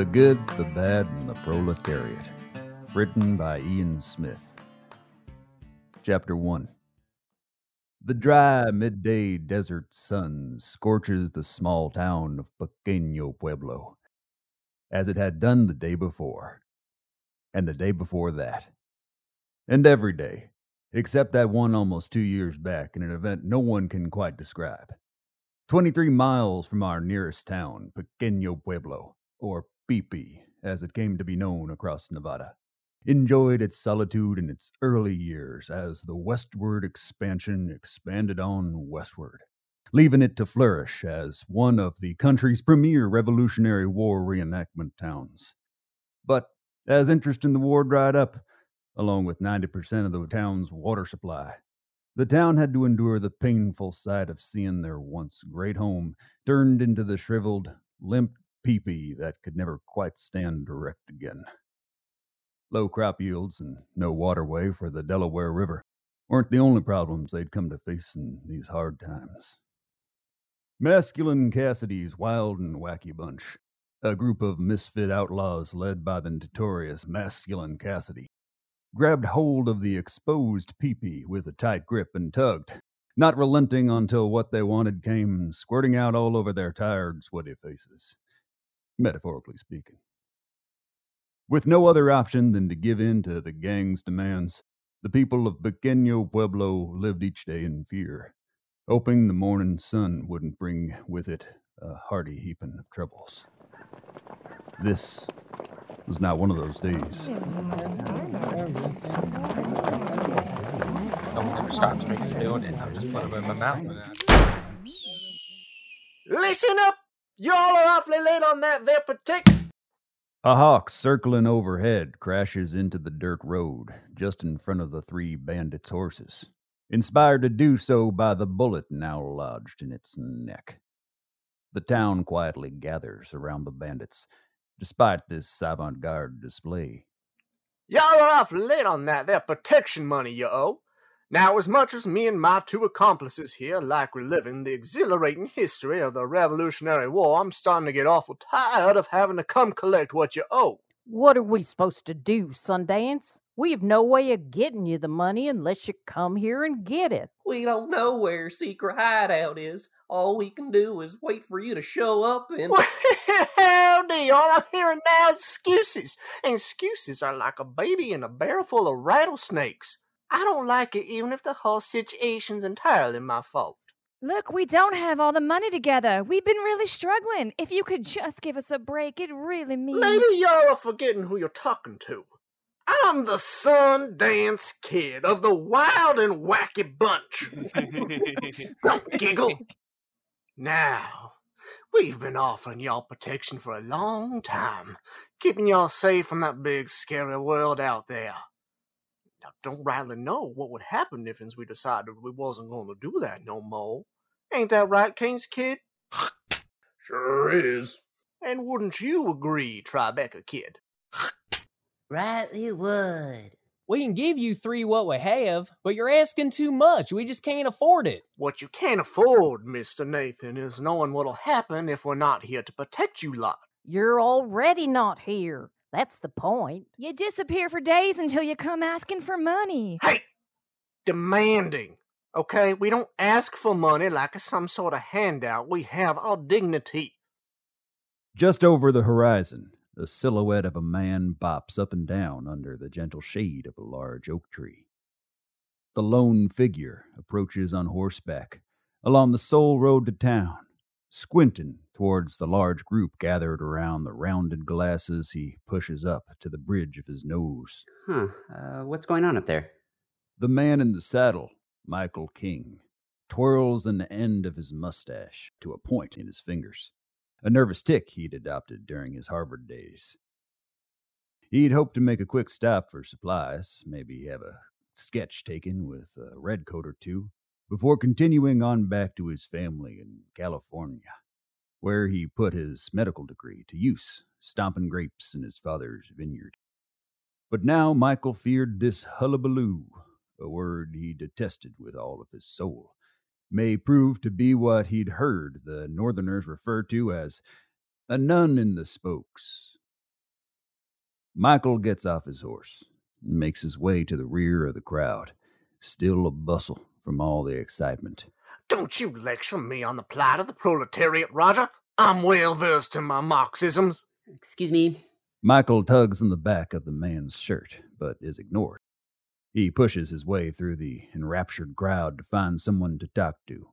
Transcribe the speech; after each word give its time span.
The 0.00 0.06
Good, 0.06 0.48
the 0.56 0.64
Bad, 0.64 1.06
and 1.08 1.28
the 1.28 1.34
Proletariat. 1.34 2.30
Written 2.94 3.36
by 3.36 3.58
Ian 3.58 4.00
Smith. 4.00 4.54
Chapter 6.02 6.34
1 6.34 6.66
The 8.02 8.14
dry 8.14 8.70
midday 8.70 9.36
desert 9.36 9.88
sun 9.90 10.56
scorches 10.58 11.32
the 11.32 11.44
small 11.44 11.90
town 11.90 12.38
of 12.38 12.50
Pequeño 12.58 13.38
Pueblo, 13.38 13.98
as 14.90 15.06
it 15.06 15.18
had 15.18 15.38
done 15.38 15.66
the 15.66 15.74
day 15.74 15.96
before, 15.96 16.62
and 17.52 17.68
the 17.68 17.74
day 17.74 17.92
before 17.92 18.32
that, 18.32 18.68
and 19.68 19.86
every 19.86 20.14
day, 20.14 20.48
except 20.94 21.34
that 21.34 21.50
one 21.50 21.74
almost 21.74 22.10
two 22.10 22.20
years 22.20 22.56
back 22.56 22.96
in 22.96 23.02
an 23.02 23.12
event 23.12 23.44
no 23.44 23.58
one 23.58 23.86
can 23.86 24.08
quite 24.08 24.38
describe. 24.38 24.94
23 25.68 26.08
miles 26.08 26.66
from 26.66 26.82
our 26.82 27.02
nearest 27.02 27.46
town, 27.46 27.92
Pequeño 27.94 28.64
Pueblo, 28.64 29.14
or 29.38 29.66
Pipi, 29.90 30.42
as 30.62 30.84
it 30.84 30.94
came 30.94 31.18
to 31.18 31.24
be 31.24 31.34
known 31.34 31.68
across 31.68 32.12
Nevada, 32.12 32.54
enjoyed 33.04 33.60
its 33.60 33.76
solitude 33.76 34.38
in 34.38 34.48
its 34.48 34.70
early 34.80 35.12
years 35.12 35.68
as 35.68 36.02
the 36.02 36.14
westward 36.14 36.84
expansion 36.84 37.68
expanded 37.74 38.38
on 38.38 38.88
westward, 38.88 39.40
leaving 39.92 40.22
it 40.22 40.36
to 40.36 40.46
flourish 40.46 41.04
as 41.04 41.44
one 41.48 41.80
of 41.80 41.94
the 41.98 42.14
country's 42.14 42.62
premier 42.62 43.08
Revolutionary 43.08 43.88
War 43.88 44.20
reenactment 44.20 44.92
towns. 44.96 45.56
But 46.24 46.50
as 46.86 47.08
interest 47.08 47.44
in 47.44 47.52
the 47.52 47.58
war 47.58 47.82
dried 47.82 48.14
up, 48.14 48.44
along 48.96 49.24
with 49.24 49.40
90% 49.40 50.06
of 50.06 50.12
the 50.12 50.24
town's 50.28 50.70
water 50.70 51.04
supply, 51.04 51.54
the 52.14 52.26
town 52.26 52.58
had 52.58 52.72
to 52.74 52.84
endure 52.84 53.18
the 53.18 53.28
painful 53.28 53.90
sight 53.90 54.30
of 54.30 54.38
seeing 54.38 54.82
their 54.82 55.00
once 55.00 55.42
great 55.42 55.78
home 55.78 56.14
turned 56.46 56.80
into 56.80 57.02
the 57.02 57.16
shriveled, 57.16 57.72
limp 58.00 58.36
peepee 58.66 59.16
that 59.18 59.36
could 59.42 59.56
never 59.56 59.80
quite 59.86 60.18
stand 60.18 60.68
erect 60.68 61.08
again. 61.08 61.44
Low 62.70 62.88
crop 62.88 63.20
yields 63.20 63.60
and 63.60 63.78
no 63.96 64.12
waterway 64.12 64.70
for 64.72 64.90
the 64.90 65.02
Delaware 65.02 65.52
River 65.52 65.84
weren't 66.28 66.50
the 66.50 66.58
only 66.58 66.80
problems 66.80 67.32
they'd 67.32 67.50
come 67.50 67.68
to 67.70 67.78
face 67.78 68.14
in 68.14 68.40
these 68.46 68.68
hard 68.68 69.00
times. 69.00 69.58
Masculine 70.78 71.50
Cassidy's 71.50 72.16
wild 72.16 72.58
and 72.60 72.76
wacky 72.76 73.14
bunch, 73.14 73.58
a 74.02 74.16
group 74.16 74.40
of 74.40 74.58
misfit 74.58 75.10
outlaws 75.10 75.74
led 75.74 76.04
by 76.04 76.20
the 76.20 76.30
notorious 76.30 77.06
Masculine 77.06 77.76
Cassidy, 77.76 78.28
grabbed 78.94 79.26
hold 79.26 79.68
of 79.68 79.80
the 79.80 79.96
exposed 79.96 80.78
peepee 80.78 81.24
with 81.26 81.46
a 81.46 81.52
tight 81.52 81.84
grip 81.84 82.08
and 82.14 82.32
tugged, 82.32 82.80
not 83.16 83.36
relenting 83.36 83.90
until 83.90 84.30
what 84.30 84.52
they 84.52 84.62
wanted 84.62 85.02
came 85.02 85.52
squirting 85.52 85.96
out 85.96 86.14
all 86.14 86.36
over 86.36 86.52
their 86.52 86.72
tired, 86.72 87.22
sweaty 87.22 87.54
faces, 87.62 88.16
metaphorically 89.00 89.56
speaking. 89.56 89.96
With 91.48 91.66
no 91.66 91.86
other 91.86 92.10
option 92.10 92.52
than 92.52 92.68
to 92.68 92.74
give 92.76 93.00
in 93.00 93.22
to 93.24 93.40
the 93.40 93.52
gang's 93.52 94.02
demands, 94.02 94.62
the 95.02 95.08
people 95.08 95.46
of 95.46 95.58
Pequeño 95.58 96.30
Pueblo 96.30 96.92
lived 96.94 97.22
each 97.22 97.44
day 97.44 97.64
in 97.64 97.84
fear, 97.84 98.34
hoping 98.88 99.26
the 99.26 99.34
morning 99.34 99.78
sun 99.78 100.26
wouldn't 100.28 100.58
bring 100.58 100.94
with 101.08 101.28
it 101.28 101.48
a 101.82 101.94
hearty 101.94 102.38
heaping 102.38 102.76
of 102.78 102.88
troubles. 102.90 103.46
This 104.82 105.26
was 106.06 106.20
not 106.20 106.38
one 106.38 106.50
of 106.50 106.56
those 106.56 106.78
days. 106.78 107.28
No 107.28 107.38
one 111.42 111.58
ever 111.58 111.72
stops 111.72 112.06
me 112.06 112.16
from 112.16 112.40
doing 112.40 112.64
it. 112.64 112.78
I'm 112.80 112.94
just 112.94 113.12
putting 113.12 113.32
it 113.32 113.36
in 113.36 113.46
my 113.48 113.54
mouth. 113.54 113.84
Listen 116.26 116.76
up! 116.80 116.94
Y'all 117.42 117.54
are 117.54 117.96
awfully 117.96 118.18
late 118.18 118.42
on 118.42 118.60
that 118.60 118.84
there 118.84 119.00
particular. 119.00 119.60
A 120.44 120.56
hawk 120.56 120.90
circling 120.90 121.46
overhead 121.46 122.20
crashes 122.20 122.74
into 122.74 122.98
the 122.98 123.08
dirt 123.08 123.40
road 123.42 123.94
just 124.14 124.44
in 124.44 124.58
front 124.58 124.82
of 124.82 124.90
the 124.90 125.00
three 125.00 125.36
bandits' 125.36 125.88
horses, 125.88 126.50
inspired 126.90 127.40
to 127.40 127.48
do 127.48 127.78
so 127.78 128.10
by 128.10 128.34
the 128.34 128.46
bullet 128.46 128.84
now 128.90 129.22
lodged 129.22 129.80
in 129.80 129.90
its 129.90 130.16
neck. 130.18 130.80
The 131.72 131.80
town 131.80 132.24
quietly 132.24 132.68
gathers 132.68 133.32
around 133.32 133.64
the 133.64 133.70
bandits, 133.70 134.26
despite 134.78 135.26
this 135.28 135.62
avant 135.62 136.02
garde 136.02 136.42
display. 136.42 137.06
Y'all 137.88 138.02
are 138.02 138.40
awfully 138.40 138.60
late 138.60 138.84
on 138.84 139.06
that 139.06 139.26
there 139.26 139.40
protection 139.40 140.04
money 140.04 140.30
you 140.30 140.46
owe. 140.46 140.82
Now, 141.32 141.58
as 141.58 141.68
much 141.68 141.94
as 141.94 142.08
me 142.08 142.26
and 142.26 142.40
my 142.40 142.60
two 142.66 142.82
accomplices 142.82 143.54
here 143.54 143.78
like 143.78 144.16
reliving 144.16 144.64
the 144.64 144.72
exhilarating 144.72 145.46
history 145.46 146.00
of 146.00 146.12
the 146.12 146.26
Revolutionary 146.26 147.08
War, 147.08 147.40
I'm 147.40 147.52
starting 147.52 147.86
to 147.86 147.92
get 147.92 148.08
awful 148.08 148.34
tired 148.34 148.96
of 148.96 149.06
having 149.12 149.36
to 149.36 149.44
come 149.44 149.70
collect 149.70 150.12
what 150.12 150.34
you 150.34 150.42
owe. 150.50 150.80
What 151.04 151.36
are 151.36 151.42
we 151.42 151.62
supposed 151.62 152.04
to 152.06 152.14
do, 152.14 152.48
Sundance? 152.48 153.38
We 153.54 153.70
have 153.70 153.82
no 153.82 154.02
way 154.02 154.32
of 154.32 154.50
getting 154.50 154.86
you 154.86 154.98
the 154.98 155.06
money 155.06 155.48
unless 155.48 155.86
you 155.86 155.94
come 156.04 156.34
here 156.34 156.64
and 156.64 156.82
get 156.82 157.12
it. 157.12 157.30
We 157.46 157.64
don't 157.64 157.90
know 157.90 158.16
where 158.16 158.34
your 158.34 158.50
secret 158.50 158.96
hideout 158.98 159.56
is. 159.56 159.88
All 160.08 160.36
we 160.36 160.50
can 160.50 160.72
do 160.72 161.00
is 161.00 161.16
wait 161.22 161.44
for 161.44 161.60
you 161.60 161.76
to 161.76 161.82
show 161.82 162.24
up 162.24 162.50
and. 162.50 162.72
Howdy, 163.56 164.30
all 164.32 164.50
I'm 164.56 164.62
hearing 164.72 165.00
now 165.06 165.28
is 165.28 165.36
excuses. 165.36 166.18
And 166.42 166.54
excuses 166.54 167.22
are 167.22 167.36
like 167.36 167.60
a 167.60 167.64
baby 167.64 168.10
in 168.10 168.24
a 168.24 168.28
barrel 168.28 168.64
full 168.64 168.92
of 168.92 168.98
rattlesnakes. 168.98 169.98
I 170.30 170.38
don't 170.38 170.66
like 170.66 170.94
it 170.94 171.06
even 171.06 171.32
if 171.32 171.42
the 171.42 171.52
whole 171.52 171.80
situation's 171.80 172.64
entirely 172.64 173.20
my 173.20 173.40
fault. 173.40 173.76
Look, 174.22 174.52
we 174.52 174.66
don't 174.66 174.96
have 174.96 175.18
all 175.18 175.32
the 175.32 175.40
money 175.40 175.70
together. 175.70 176.22
We've 176.22 176.44
been 176.44 176.58
really 176.58 176.86
struggling. 176.86 177.54
If 177.56 177.70
you 177.72 177.82
could 177.82 178.04
just 178.04 178.42
give 178.42 178.56
us 178.56 178.70
a 178.70 178.78
break, 178.78 179.18
it 179.18 179.32
really 179.32 179.76
means. 179.76 180.00
Maybe 180.00 180.24
y'all 180.32 180.68
are 180.70 180.76
forgetting 180.76 181.22
who 181.22 181.38
you're 181.38 181.48
talking 181.48 181.96
to. 182.06 182.26
I'm 183.04 183.24
the 183.24 183.38
Sundance 183.38 184.74
Kid 184.82 185.24
of 185.24 185.40
the 185.40 185.54
Wild 185.54 186.18
and 186.18 186.44
Wacky 186.44 186.98
Bunch. 186.98 187.50
Don't 188.82 189.10
giggle. 189.12 189.58
Now, 190.56 191.32
we've 191.94 192.20
been 192.20 192.36
offering 192.36 192.80
y'all 192.80 193.02
protection 193.02 193.58
for 193.58 193.74
a 193.74 193.82
long 193.82 194.42
time, 194.42 194.98
keeping 195.40 195.66
y'all 195.66 195.88
safe 195.88 196.26
from 196.26 196.40
that 196.40 196.62
big 196.62 196.88
scary 196.88 197.38
world 197.40 197.80
out 197.80 198.08
there. 198.08 198.34
Now, 199.64 199.72
don't 199.72 199.84
rightly 199.84 200.16
know 200.16 200.52
what 200.54 200.70
would 200.70 200.82
happen 200.82 201.26
if 201.26 201.40
we 201.56 201.64
decided 201.64 202.14
we 202.22 202.30
wasn't 202.30 202.70
going 202.70 202.88
to 202.88 202.94
do 203.00 203.18
that 203.20 203.44
no 203.44 203.60
more. 203.60 204.04
Ain't 204.54 204.70
that 204.70 204.88
right, 204.88 205.14
Cannes 205.14 205.46
Kid? 205.46 205.78
Sure 206.98 207.50
is. 207.52 208.00
And 208.42 208.66
wouldn't 208.66 209.00
you 209.00 209.30
agree, 209.30 209.82
Tribeca 209.82 210.46
Kid? 210.46 210.78
Right, 212.08 212.48
you 212.54 212.76
would. 212.76 213.52
We 213.86 214.02
can 214.02 214.14
give 214.14 214.38
you 214.38 214.54
three 214.54 214.84
what 214.84 215.06
we 215.06 215.18
have, 215.18 215.68
but 215.82 215.94
you're 215.94 216.08
asking 216.08 216.52
too 216.52 216.70
much. 216.70 217.12
We 217.12 217.24
just 217.24 217.42
can't 217.42 217.66
afford 217.66 218.06
it. 218.06 218.22
What 218.36 218.62
you 218.62 218.68
can't 218.68 219.00
afford, 219.00 219.64
Mr. 219.66 220.06
Nathan, 220.06 220.56
is 220.56 220.80
knowing 220.80 221.12
what'll 221.12 221.32
happen 221.32 221.88
if 221.88 222.04
we're 222.04 222.14
not 222.14 222.44
here 222.44 222.62
to 222.62 222.72
protect 222.72 223.22
you 223.22 223.32
lot. 223.32 223.58
You're 223.84 224.20
already 224.20 224.86
not 224.86 225.20
here. 225.20 225.70
That's 225.92 226.18
the 226.18 226.28
point. 226.28 226.86
You 226.96 227.12
disappear 227.12 227.68
for 227.68 227.80
days 227.80 228.18
until 228.18 228.42
you 228.42 228.54
come 228.56 228.82
asking 228.82 229.22
for 229.22 229.36
money. 229.36 229.98
Hey! 230.02 230.22
Demanding. 231.04 231.96
Okay, 232.36 232.74
we 232.74 232.90
don't 232.90 233.08
ask 233.18 233.56
for 233.56 233.74
money 233.74 234.08
like 234.08 234.36
it's 234.36 234.44
some 234.44 234.68
sort 234.68 234.94
of 234.94 235.00
handout. 235.00 235.68
We 235.68 235.82
have 235.82 236.16
our 236.18 236.36
dignity. 236.36 237.16
Just 238.36 238.62
over 238.62 238.92
the 238.92 239.02
horizon, 239.02 239.72
the 239.96 240.06
silhouette 240.06 240.64
of 240.64 240.76
a 240.76 240.80
man 240.80 241.34
bops 241.40 241.76
up 241.78 241.92
and 241.92 242.06
down 242.06 242.46
under 242.46 242.76
the 242.76 242.88
gentle 242.88 243.20
shade 243.20 243.66
of 243.66 243.76
a 243.76 243.82
large 243.82 244.28
oak 244.28 244.48
tree. 244.52 244.86
The 245.96 246.02
lone 246.02 246.48
figure 246.48 247.06
approaches 247.18 247.74
on 247.74 247.86
horseback 247.86 248.60
along 249.02 249.32
the 249.32 249.38
sole 249.38 249.80
road 249.80 250.06
to 250.06 250.12
town, 250.12 250.58
squinting 251.08 251.78
towards 252.00 252.38
the 252.38 252.46
large 252.46 252.82
group 252.86 253.18
gathered 253.18 253.60
around 253.60 254.04
the 254.04 254.12
rounded 254.14 254.64
glasses 254.64 255.32
he 255.32 255.58
pushes 255.68 256.02
up 256.02 256.22
to 256.40 256.48
the 256.48 256.56
bridge 256.56 256.96
of 256.96 257.04
his 257.04 257.26
nose. 257.26 257.84
Huh. 258.06 258.28
Uh, 258.50 258.86
what's 258.86 259.04
going 259.04 259.22
on 259.22 259.36
up 259.36 259.44
there? 259.44 259.72
The 260.38 260.48
man 260.48 260.80
in 260.80 260.92
the 260.92 261.02
saddle, 261.02 261.50
Michael 261.86 262.28
King, 262.28 262.78
twirls 263.28 263.84
an 263.84 264.00
end 264.10 264.46
of 264.46 264.56
his 264.56 264.72
mustache 264.72 265.52
to 265.60 265.72
a 265.72 265.78
point 265.78 266.16
in 266.16 266.26
his 266.26 266.40
fingers, 266.40 266.92
a 267.42 267.50
nervous 267.50 267.82
tick 267.82 268.08
he'd 268.12 268.32
adopted 268.32 268.86
during 268.86 269.12
his 269.12 269.28
Harvard 269.28 269.68
days. 269.68 270.16
He'd 271.50 271.72
hoped 271.72 271.92
to 271.96 272.00
make 272.00 272.22
a 272.22 272.24
quick 272.24 272.48
stop 272.48 272.90
for 272.90 273.04
supplies, 273.04 273.84
maybe 273.84 274.26
have 274.26 274.40
a 274.40 274.60
sketch 274.94 275.44
taken 275.44 275.86
with 275.86 276.16
a 276.16 276.38
redcoat 276.38 276.86
or 276.86 276.96
two, 276.98 277.28
before 277.68 277.98
continuing 277.98 278.62
on 278.62 278.86
back 278.88 279.14
to 279.16 279.26
his 279.26 279.44
family 279.44 279.98
in 280.00 280.20
California 280.34 281.19
where 281.80 282.08
he 282.08 282.26
put 282.26 282.52
his 282.52 282.90
medical 282.92 283.24
degree 283.24 283.64
to 283.68 283.76
use, 283.76 284.24
stomping 284.38 284.88
grapes 284.88 285.34
in 285.34 285.42
his 285.42 285.58
father's 285.58 286.10
vineyard. 286.16 286.56
But 287.50 287.64
now 287.64 287.92
Michael 287.94 288.34
feared 288.34 288.80
this 288.80 289.04
hullabaloo, 289.04 289.84
a 290.40 290.48
word 290.48 290.94
he 290.94 291.12
detested 291.12 291.74
with 291.78 291.94
all 291.94 292.20
of 292.20 292.30
his 292.30 292.46
soul, 292.46 292.94
may 293.50 293.76
prove 293.76 294.20
to 294.22 294.30
be 294.30 294.54
what 294.54 294.88
he'd 294.88 295.10
heard 295.10 295.62
the 295.64 295.88
Northerners 295.88 296.46
refer 296.46 296.82
to 296.84 297.12
as 297.12 297.42
a 298.08 298.18
nun 298.18 298.58
in 298.58 298.74
the 298.74 298.86
spokes, 298.86 299.78
Michael 301.34 301.78
gets 301.78 302.04
off 302.04 302.24
his 302.24 302.42
horse 302.42 302.84
and 303.24 303.38
makes 303.38 303.62
his 303.62 303.78
way 303.78 304.04
to 304.04 304.16
the 304.16 304.26
rear 304.26 304.66
of 304.66 304.74
the 304.74 304.80
crowd, 304.80 305.32
still 305.80 306.26
a 306.26 306.30
bustle 306.30 306.86
from 307.04 307.20
all 307.20 307.44
the 307.44 307.54
excitement. 307.54 308.26
Don't 308.70 309.00
you 309.00 309.10
lecture 309.10 309.58
me 309.58 309.82
on 309.82 309.96
the 309.96 310.02
plight 310.02 310.38
of 310.38 310.46
the 310.46 310.54
proletariat, 310.54 311.28
Roger. 311.32 311.68
I'm 311.98 312.22
well 312.22 312.54
versed 312.54 312.96
in 312.96 313.04
my 313.04 313.20
Marxisms. 313.20 314.04
Excuse 314.32 314.70
me. 314.70 315.04
Michael 315.42 315.84
tugs 315.84 316.22
on 316.22 316.30
the 316.30 316.36
back 316.36 316.72
of 316.72 316.84
the 316.84 316.92
man's 316.92 317.36
shirt, 317.36 317.80
but 317.98 318.16
is 318.20 318.38
ignored. 318.38 318.80
He 319.52 319.72
pushes 319.72 320.10
his 320.10 320.24
way 320.24 320.52
through 320.52 320.76
the 320.76 321.02
enraptured 321.14 321.74
crowd 321.74 322.18
to 322.18 322.24
find 322.24 322.60
someone 322.60 322.98
to 323.00 323.08
talk 323.08 323.34
to. 323.48 323.70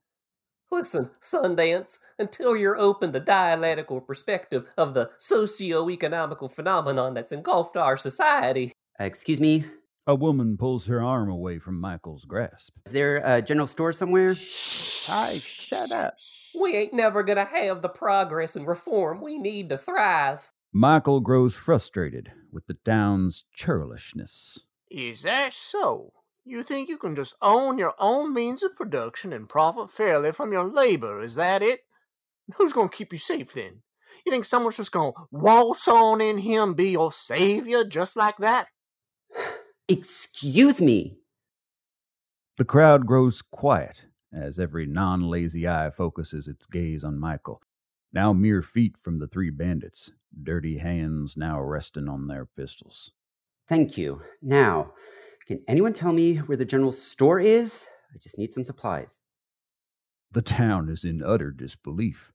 Listen, 0.72 1.12
Sundance, 1.22 2.00
until 2.18 2.58
you're 2.58 2.78
open 2.78 3.14
to 3.14 3.20
the 3.20 3.26
dialectical 3.26 4.02
perspective 4.02 4.68
of 4.78 4.96
the 4.96 5.12
socio-economical 5.20 6.50
phenomenon 6.50 7.14
that's 7.14 7.32
engulfed 7.32 7.78
our 7.78 7.98
society. 7.98 8.72
Excuse 9.00 9.40
me. 9.40 9.66
A 10.10 10.16
woman 10.16 10.56
pulls 10.56 10.88
her 10.88 11.04
arm 11.04 11.30
away 11.30 11.60
from 11.60 11.82
Michael's 11.82 12.24
grasp. 12.24 12.78
Is 12.86 12.94
there 12.94 13.18
a 13.26 13.42
general 13.42 13.68
store 13.68 13.92
somewhere? 13.92 14.30
Hi, 14.30 15.34
shut 15.34 15.92
up. 15.92 16.14
We 16.58 16.78
ain't 16.78 16.94
never 16.94 17.24
gonna 17.24 17.44
have 17.44 17.82
the 17.82 17.90
progress 17.90 18.56
and 18.56 18.66
reform 18.66 19.20
we 19.20 19.38
need 19.38 19.68
to 19.68 19.78
thrive. 19.78 20.54
Michael 20.72 21.20
grows 21.20 21.56
frustrated 21.56 22.32
with 22.54 22.68
the 22.68 22.76
town's 22.86 23.44
churlishness. 23.54 24.60
Is 24.90 25.24
that 25.24 25.52
so? 25.52 26.14
You 26.46 26.64
think 26.64 26.88
you 26.88 26.98
can 26.98 27.14
just 27.14 27.36
own 27.42 27.78
your 27.78 27.94
own 28.00 28.34
means 28.34 28.64
of 28.64 28.78
production 28.78 29.34
and 29.34 29.50
profit 29.50 29.92
fairly 29.92 30.32
from 30.32 30.54
your 30.54 30.66
labor, 30.66 31.22
is 31.22 31.36
that 31.36 31.62
it? 31.62 31.82
Who's 32.56 32.72
gonna 32.72 32.88
keep 32.88 33.12
you 33.12 33.20
safe 33.20 33.52
then? 33.52 33.82
You 34.26 34.32
think 34.32 34.46
someone's 34.46 34.78
just 34.78 34.94
gonna 34.94 35.12
waltz 35.32 35.90
on 35.90 36.22
in 36.22 36.38
here 36.38 36.64
and 36.64 36.78
be 36.78 36.92
your 36.92 37.12
savior 37.12 37.84
just 37.84 38.16
like 38.16 38.38
that? 38.38 38.68
Excuse 39.88 40.82
me. 40.82 41.18
The 42.58 42.66
crowd 42.66 43.06
grows 43.06 43.42
quiet 43.42 44.06
as 44.34 44.60
every 44.60 44.86
non 44.86 45.30
lazy 45.30 45.68
eye 45.68 45.90
focuses 45.90 46.48
its 46.48 46.66
gaze 46.66 47.04
on 47.04 47.20
Michael, 47.20 47.62
now 48.12 48.34
mere 48.34 48.62
feet 48.62 48.98
from 48.98 49.20
the 49.20 49.28
three 49.28 49.50
bandits, 49.50 50.12
dirty 50.44 50.80
hands 50.80 51.38
now 51.38 51.62
resting 51.62 52.10
on 52.10 52.28
their 52.28 52.46
pistols. 52.46 53.12
Thank 53.70 53.98
you. 53.98 54.22
Now, 54.42 54.94
can 55.46 55.62
anyone 55.68 55.94
tell 55.94 56.14
me 56.14 56.38
where 56.38 56.58
the 56.58 56.66
general 56.66 56.92
store 56.92 57.40
is? 57.40 57.88
I 58.14 58.18
just 58.18 58.38
need 58.38 58.52
some 58.52 58.66
supplies. 58.66 59.22
The 60.32 60.42
town 60.42 60.90
is 60.90 61.06
in 61.06 61.24
utter 61.24 61.52
disbelief. 61.52 62.34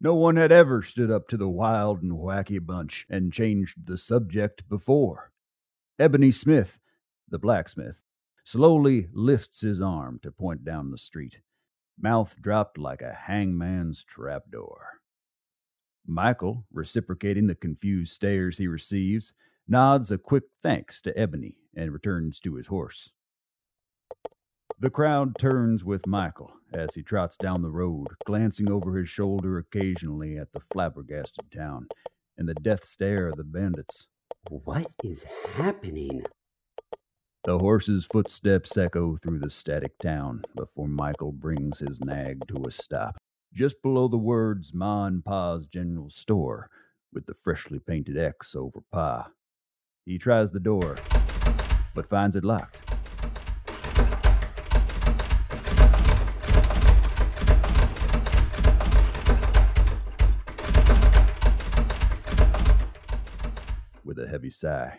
No 0.00 0.14
one 0.14 0.36
had 0.36 0.52
ever 0.52 0.82
stood 0.82 1.10
up 1.10 1.28
to 1.28 1.36
the 1.36 1.48
wild 1.48 2.02
and 2.02 2.12
wacky 2.12 2.64
bunch 2.64 3.06
and 3.10 3.32
changed 3.32 3.86
the 3.86 3.96
subject 3.96 4.68
before. 4.68 5.32
Ebony 5.98 6.30
Smith, 6.30 6.78
the 7.28 7.38
blacksmith, 7.38 8.02
slowly 8.44 9.08
lifts 9.12 9.60
his 9.60 9.80
arm 9.80 10.18
to 10.22 10.30
point 10.30 10.64
down 10.64 10.90
the 10.90 10.98
street, 10.98 11.40
mouth 11.98 12.40
dropped 12.40 12.78
like 12.78 13.02
a 13.02 13.12
hangman's 13.12 14.04
trapdoor. 14.04 15.00
Michael, 16.06 16.64
reciprocating 16.72 17.48
the 17.48 17.54
confused 17.54 18.12
stares 18.12 18.58
he 18.58 18.68
receives, 18.68 19.32
nods 19.66 20.12
a 20.12 20.18
quick 20.18 20.44
thanks 20.62 21.00
to 21.02 21.18
Ebony 21.18 21.56
and 21.76 21.92
returns 21.92 22.38
to 22.40 22.54
his 22.54 22.68
horse. 22.68 23.10
The 24.78 24.90
crowd 24.90 25.38
turns 25.38 25.84
with 25.84 26.06
Michael 26.06 26.52
as 26.74 26.94
he 26.94 27.02
trots 27.02 27.36
down 27.36 27.62
the 27.62 27.70
road, 27.70 28.08
glancing 28.26 28.70
over 28.70 28.96
his 28.96 29.08
shoulder 29.08 29.58
occasionally 29.58 30.36
at 30.36 30.52
the 30.52 30.60
flabbergasted 30.60 31.50
town 31.50 31.88
and 32.36 32.48
the 32.48 32.54
death 32.54 32.84
stare 32.84 33.28
of 33.28 33.36
the 33.36 33.44
bandits. 33.44 34.06
What 34.50 34.86
is 35.02 35.24
happening? 35.54 36.22
The 37.46 37.58
horse's 37.60 38.04
footsteps 38.04 38.76
echo 38.76 39.14
through 39.14 39.38
the 39.38 39.50
static 39.50 39.98
town 39.98 40.42
before 40.56 40.88
Michael 40.88 41.30
brings 41.30 41.78
his 41.78 42.00
nag 42.00 42.44
to 42.48 42.64
a 42.66 42.72
stop, 42.72 43.18
just 43.54 43.80
below 43.82 44.08
the 44.08 44.18
words 44.18 44.74
Ma 44.74 45.06
and 45.06 45.24
Pa's 45.24 45.68
General 45.68 46.10
Store, 46.10 46.68
with 47.12 47.26
the 47.26 47.34
freshly 47.34 47.78
painted 47.78 48.18
X 48.18 48.56
over 48.56 48.80
Pa. 48.90 49.30
He 50.04 50.18
tries 50.18 50.50
the 50.50 50.58
door, 50.58 50.98
but 51.94 52.08
finds 52.08 52.34
it 52.34 52.44
locked. 52.44 52.80
With 64.04 64.18
a 64.18 64.26
heavy 64.28 64.50
sigh, 64.50 64.98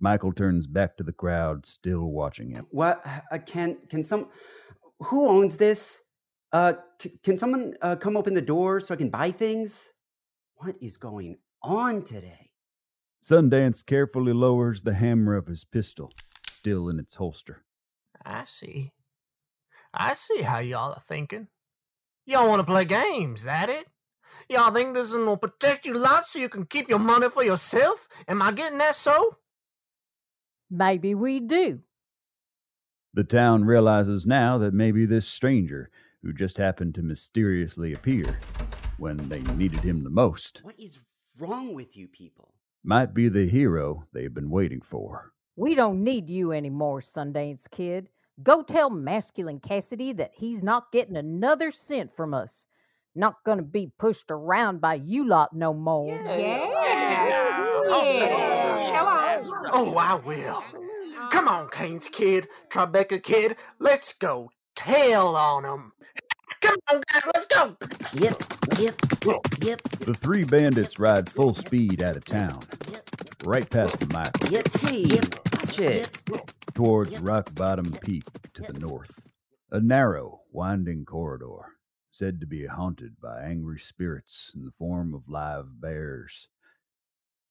Michael 0.00 0.32
turns 0.32 0.66
back 0.66 0.96
to 0.96 1.04
the 1.04 1.12
crowd, 1.12 1.66
still 1.66 2.04
watching 2.06 2.50
him. 2.50 2.66
What? 2.70 3.02
Uh, 3.30 3.38
can 3.38 3.78
can 3.88 4.02
some? 4.02 4.28
Who 4.98 5.28
owns 5.28 5.56
this? 5.56 6.00
Uh, 6.52 6.74
c- 7.00 7.18
can 7.22 7.36
someone 7.38 7.74
uh, 7.82 7.96
come 7.96 8.16
open 8.16 8.34
the 8.34 8.42
door 8.42 8.80
so 8.80 8.94
I 8.94 8.96
can 8.96 9.10
buy 9.10 9.30
things? 9.30 9.88
What 10.56 10.76
is 10.80 10.96
going 10.96 11.38
on 11.62 12.04
today? 12.04 12.50
Sundance 13.22 13.84
carefully 13.84 14.32
lowers 14.32 14.82
the 14.82 14.94
hammer 14.94 15.34
of 15.34 15.46
his 15.46 15.64
pistol, 15.64 16.12
still 16.46 16.88
in 16.88 16.98
its 16.98 17.16
holster. 17.16 17.64
I 18.24 18.44
see. 18.44 18.92
I 19.92 20.14
see 20.14 20.42
how 20.42 20.58
y'all 20.58 20.92
are 20.92 21.00
thinking. 21.00 21.48
Y'all 22.26 22.48
want 22.48 22.60
to 22.60 22.66
play 22.66 22.84
games, 22.84 23.44
that 23.44 23.68
it? 23.68 23.86
Y'all 24.48 24.72
think 24.72 24.94
this 24.94 25.10
is 25.10 25.16
gonna 25.16 25.36
protect 25.36 25.86
you 25.86 25.94
lots 25.94 26.32
so 26.32 26.38
you 26.38 26.48
can 26.48 26.66
keep 26.66 26.88
your 26.88 26.98
money 26.98 27.30
for 27.30 27.42
yourself? 27.42 28.08
Am 28.28 28.42
I 28.42 28.52
getting 28.52 28.78
that 28.78 28.96
so? 28.96 29.38
Maybe 30.78 31.14
we 31.14 31.38
do. 31.38 31.82
The 33.12 33.22
town 33.22 33.64
realizes 33.64 34.26
now 34.26 34.58
that 34.58 34.74
maybe 34.74 35.06
this 35.06 35.24
stranger, 35.28 35.88
who 36.20 36.32
just 36.32 36.56
happened 36.58 36.96
to 36.96 37.02
mysteriously 37.02 37.92
appear 37.92 38.40
when 38.98 39.28
they 39.28 39.40
needed 39.42 39.80
him 39.80 40.02
the 40.02 40.10
most, 40.10 40.62
What 40.64 40.74
is 40.80 41.00
wrong 41.38 41.74
with 41.74 41.96
you 41.96 42.08
people? 42.08 42.54
might 42.82 43.14
be 43.14 43.28
the 43.28 43.46
hero 43.48 44.08
they've 44.12 44.34
been 44.34 44.50
waiting 44.50 44.80
for. 44.80 45.32
We 45.54 45.76
don't 45.76 46.02
need 46.02 46.28
you 46.28 46.50
anymore, 46.50 46.98
Sundance 46.98 47.70
Kid. 47.70 48.08
Go 48.42 48.64
tell 48.64 48.90
Masculine 48.90 49.60
Cassidy 49.60 50.12
that 50.14 50.32
he's 50.34 50.64
not 50.64 50.90
getting 50.90 51.16
another 51.16 51.70
cent 51.70 52.10
from 52.10 52.34
us. 52.34 52.66
Not 53.14 53.36
gonna 53.44 53.62
be 53.62 53.92
pushed 53.98 54.30
around 54.30 54.80
by 54.80 54.94
you 54.94 55.26
lot 55.26 55.54
no 55.54 55.72
more. 55.72 56.14
Yeah 56.14 56.84
oh, 59.72 59.96
I 59.98 60.14
will. 60.24 60.62
Come 61.30 61.48
on, 61.48 61.68
Cannes 61.68 62.08
kid, 62.08 62.48
Tribeca 62.70 63.22
kid, 63.22 63.56
let's 63.78 64.12
go 64.12 64.50
tail 64.74 65.36
on 65.36 65.64
'em. 65.64 65.92
Come 66.60 66.76
on, 66.92 67.02
guys, 67.12 67.22
let's 67.34 67.46
go. 67.46 67.76
Yep, 68.14 68.42
yep, 68.78 68.94
yep, 69.60 69.82
The 70.00 70.14
three 70.14 70.44
bandits 70.44 70.98
ride 70.98 71.28
full 71.30 71.54
speed 71.54 72.02
out 72.02 72.16
of 72.16 72.24
town, 72.24 72.62
right 73.44 73.68
past 73.68 74.00
the 74.00 74.06
Michael, 74.06 74.50
yep. 74.50 74.68
Hey, 74.78 75.02
yep. 75.02 75.24
Watch 75.52 75.80
it. 75.80 76.08
towards 76.74 77.20
Rock 77.20 77.54
Bottom 77.54 77.92
Peak 78.02 78.24
to 78.54 78.62
the 78.62 78.72
north. 78.72 79.26
A 79.70 79.80
narrow, 79.80 80.40
winding 80.50 81.04
corridor, 81.04 81.76
said 82.14 82.38
to 82.38 82.46
be 82.46 82.64
haunted 82.64 83.20
by 83.20 83.42
angry 83.42 83.80
spirits 83.80 84.52
in 84.54 84.64
the 84.64 84.70
form 84.70 85.12
of 85.12 85.28
live 85.28 85.80
bears. 85.80 86.46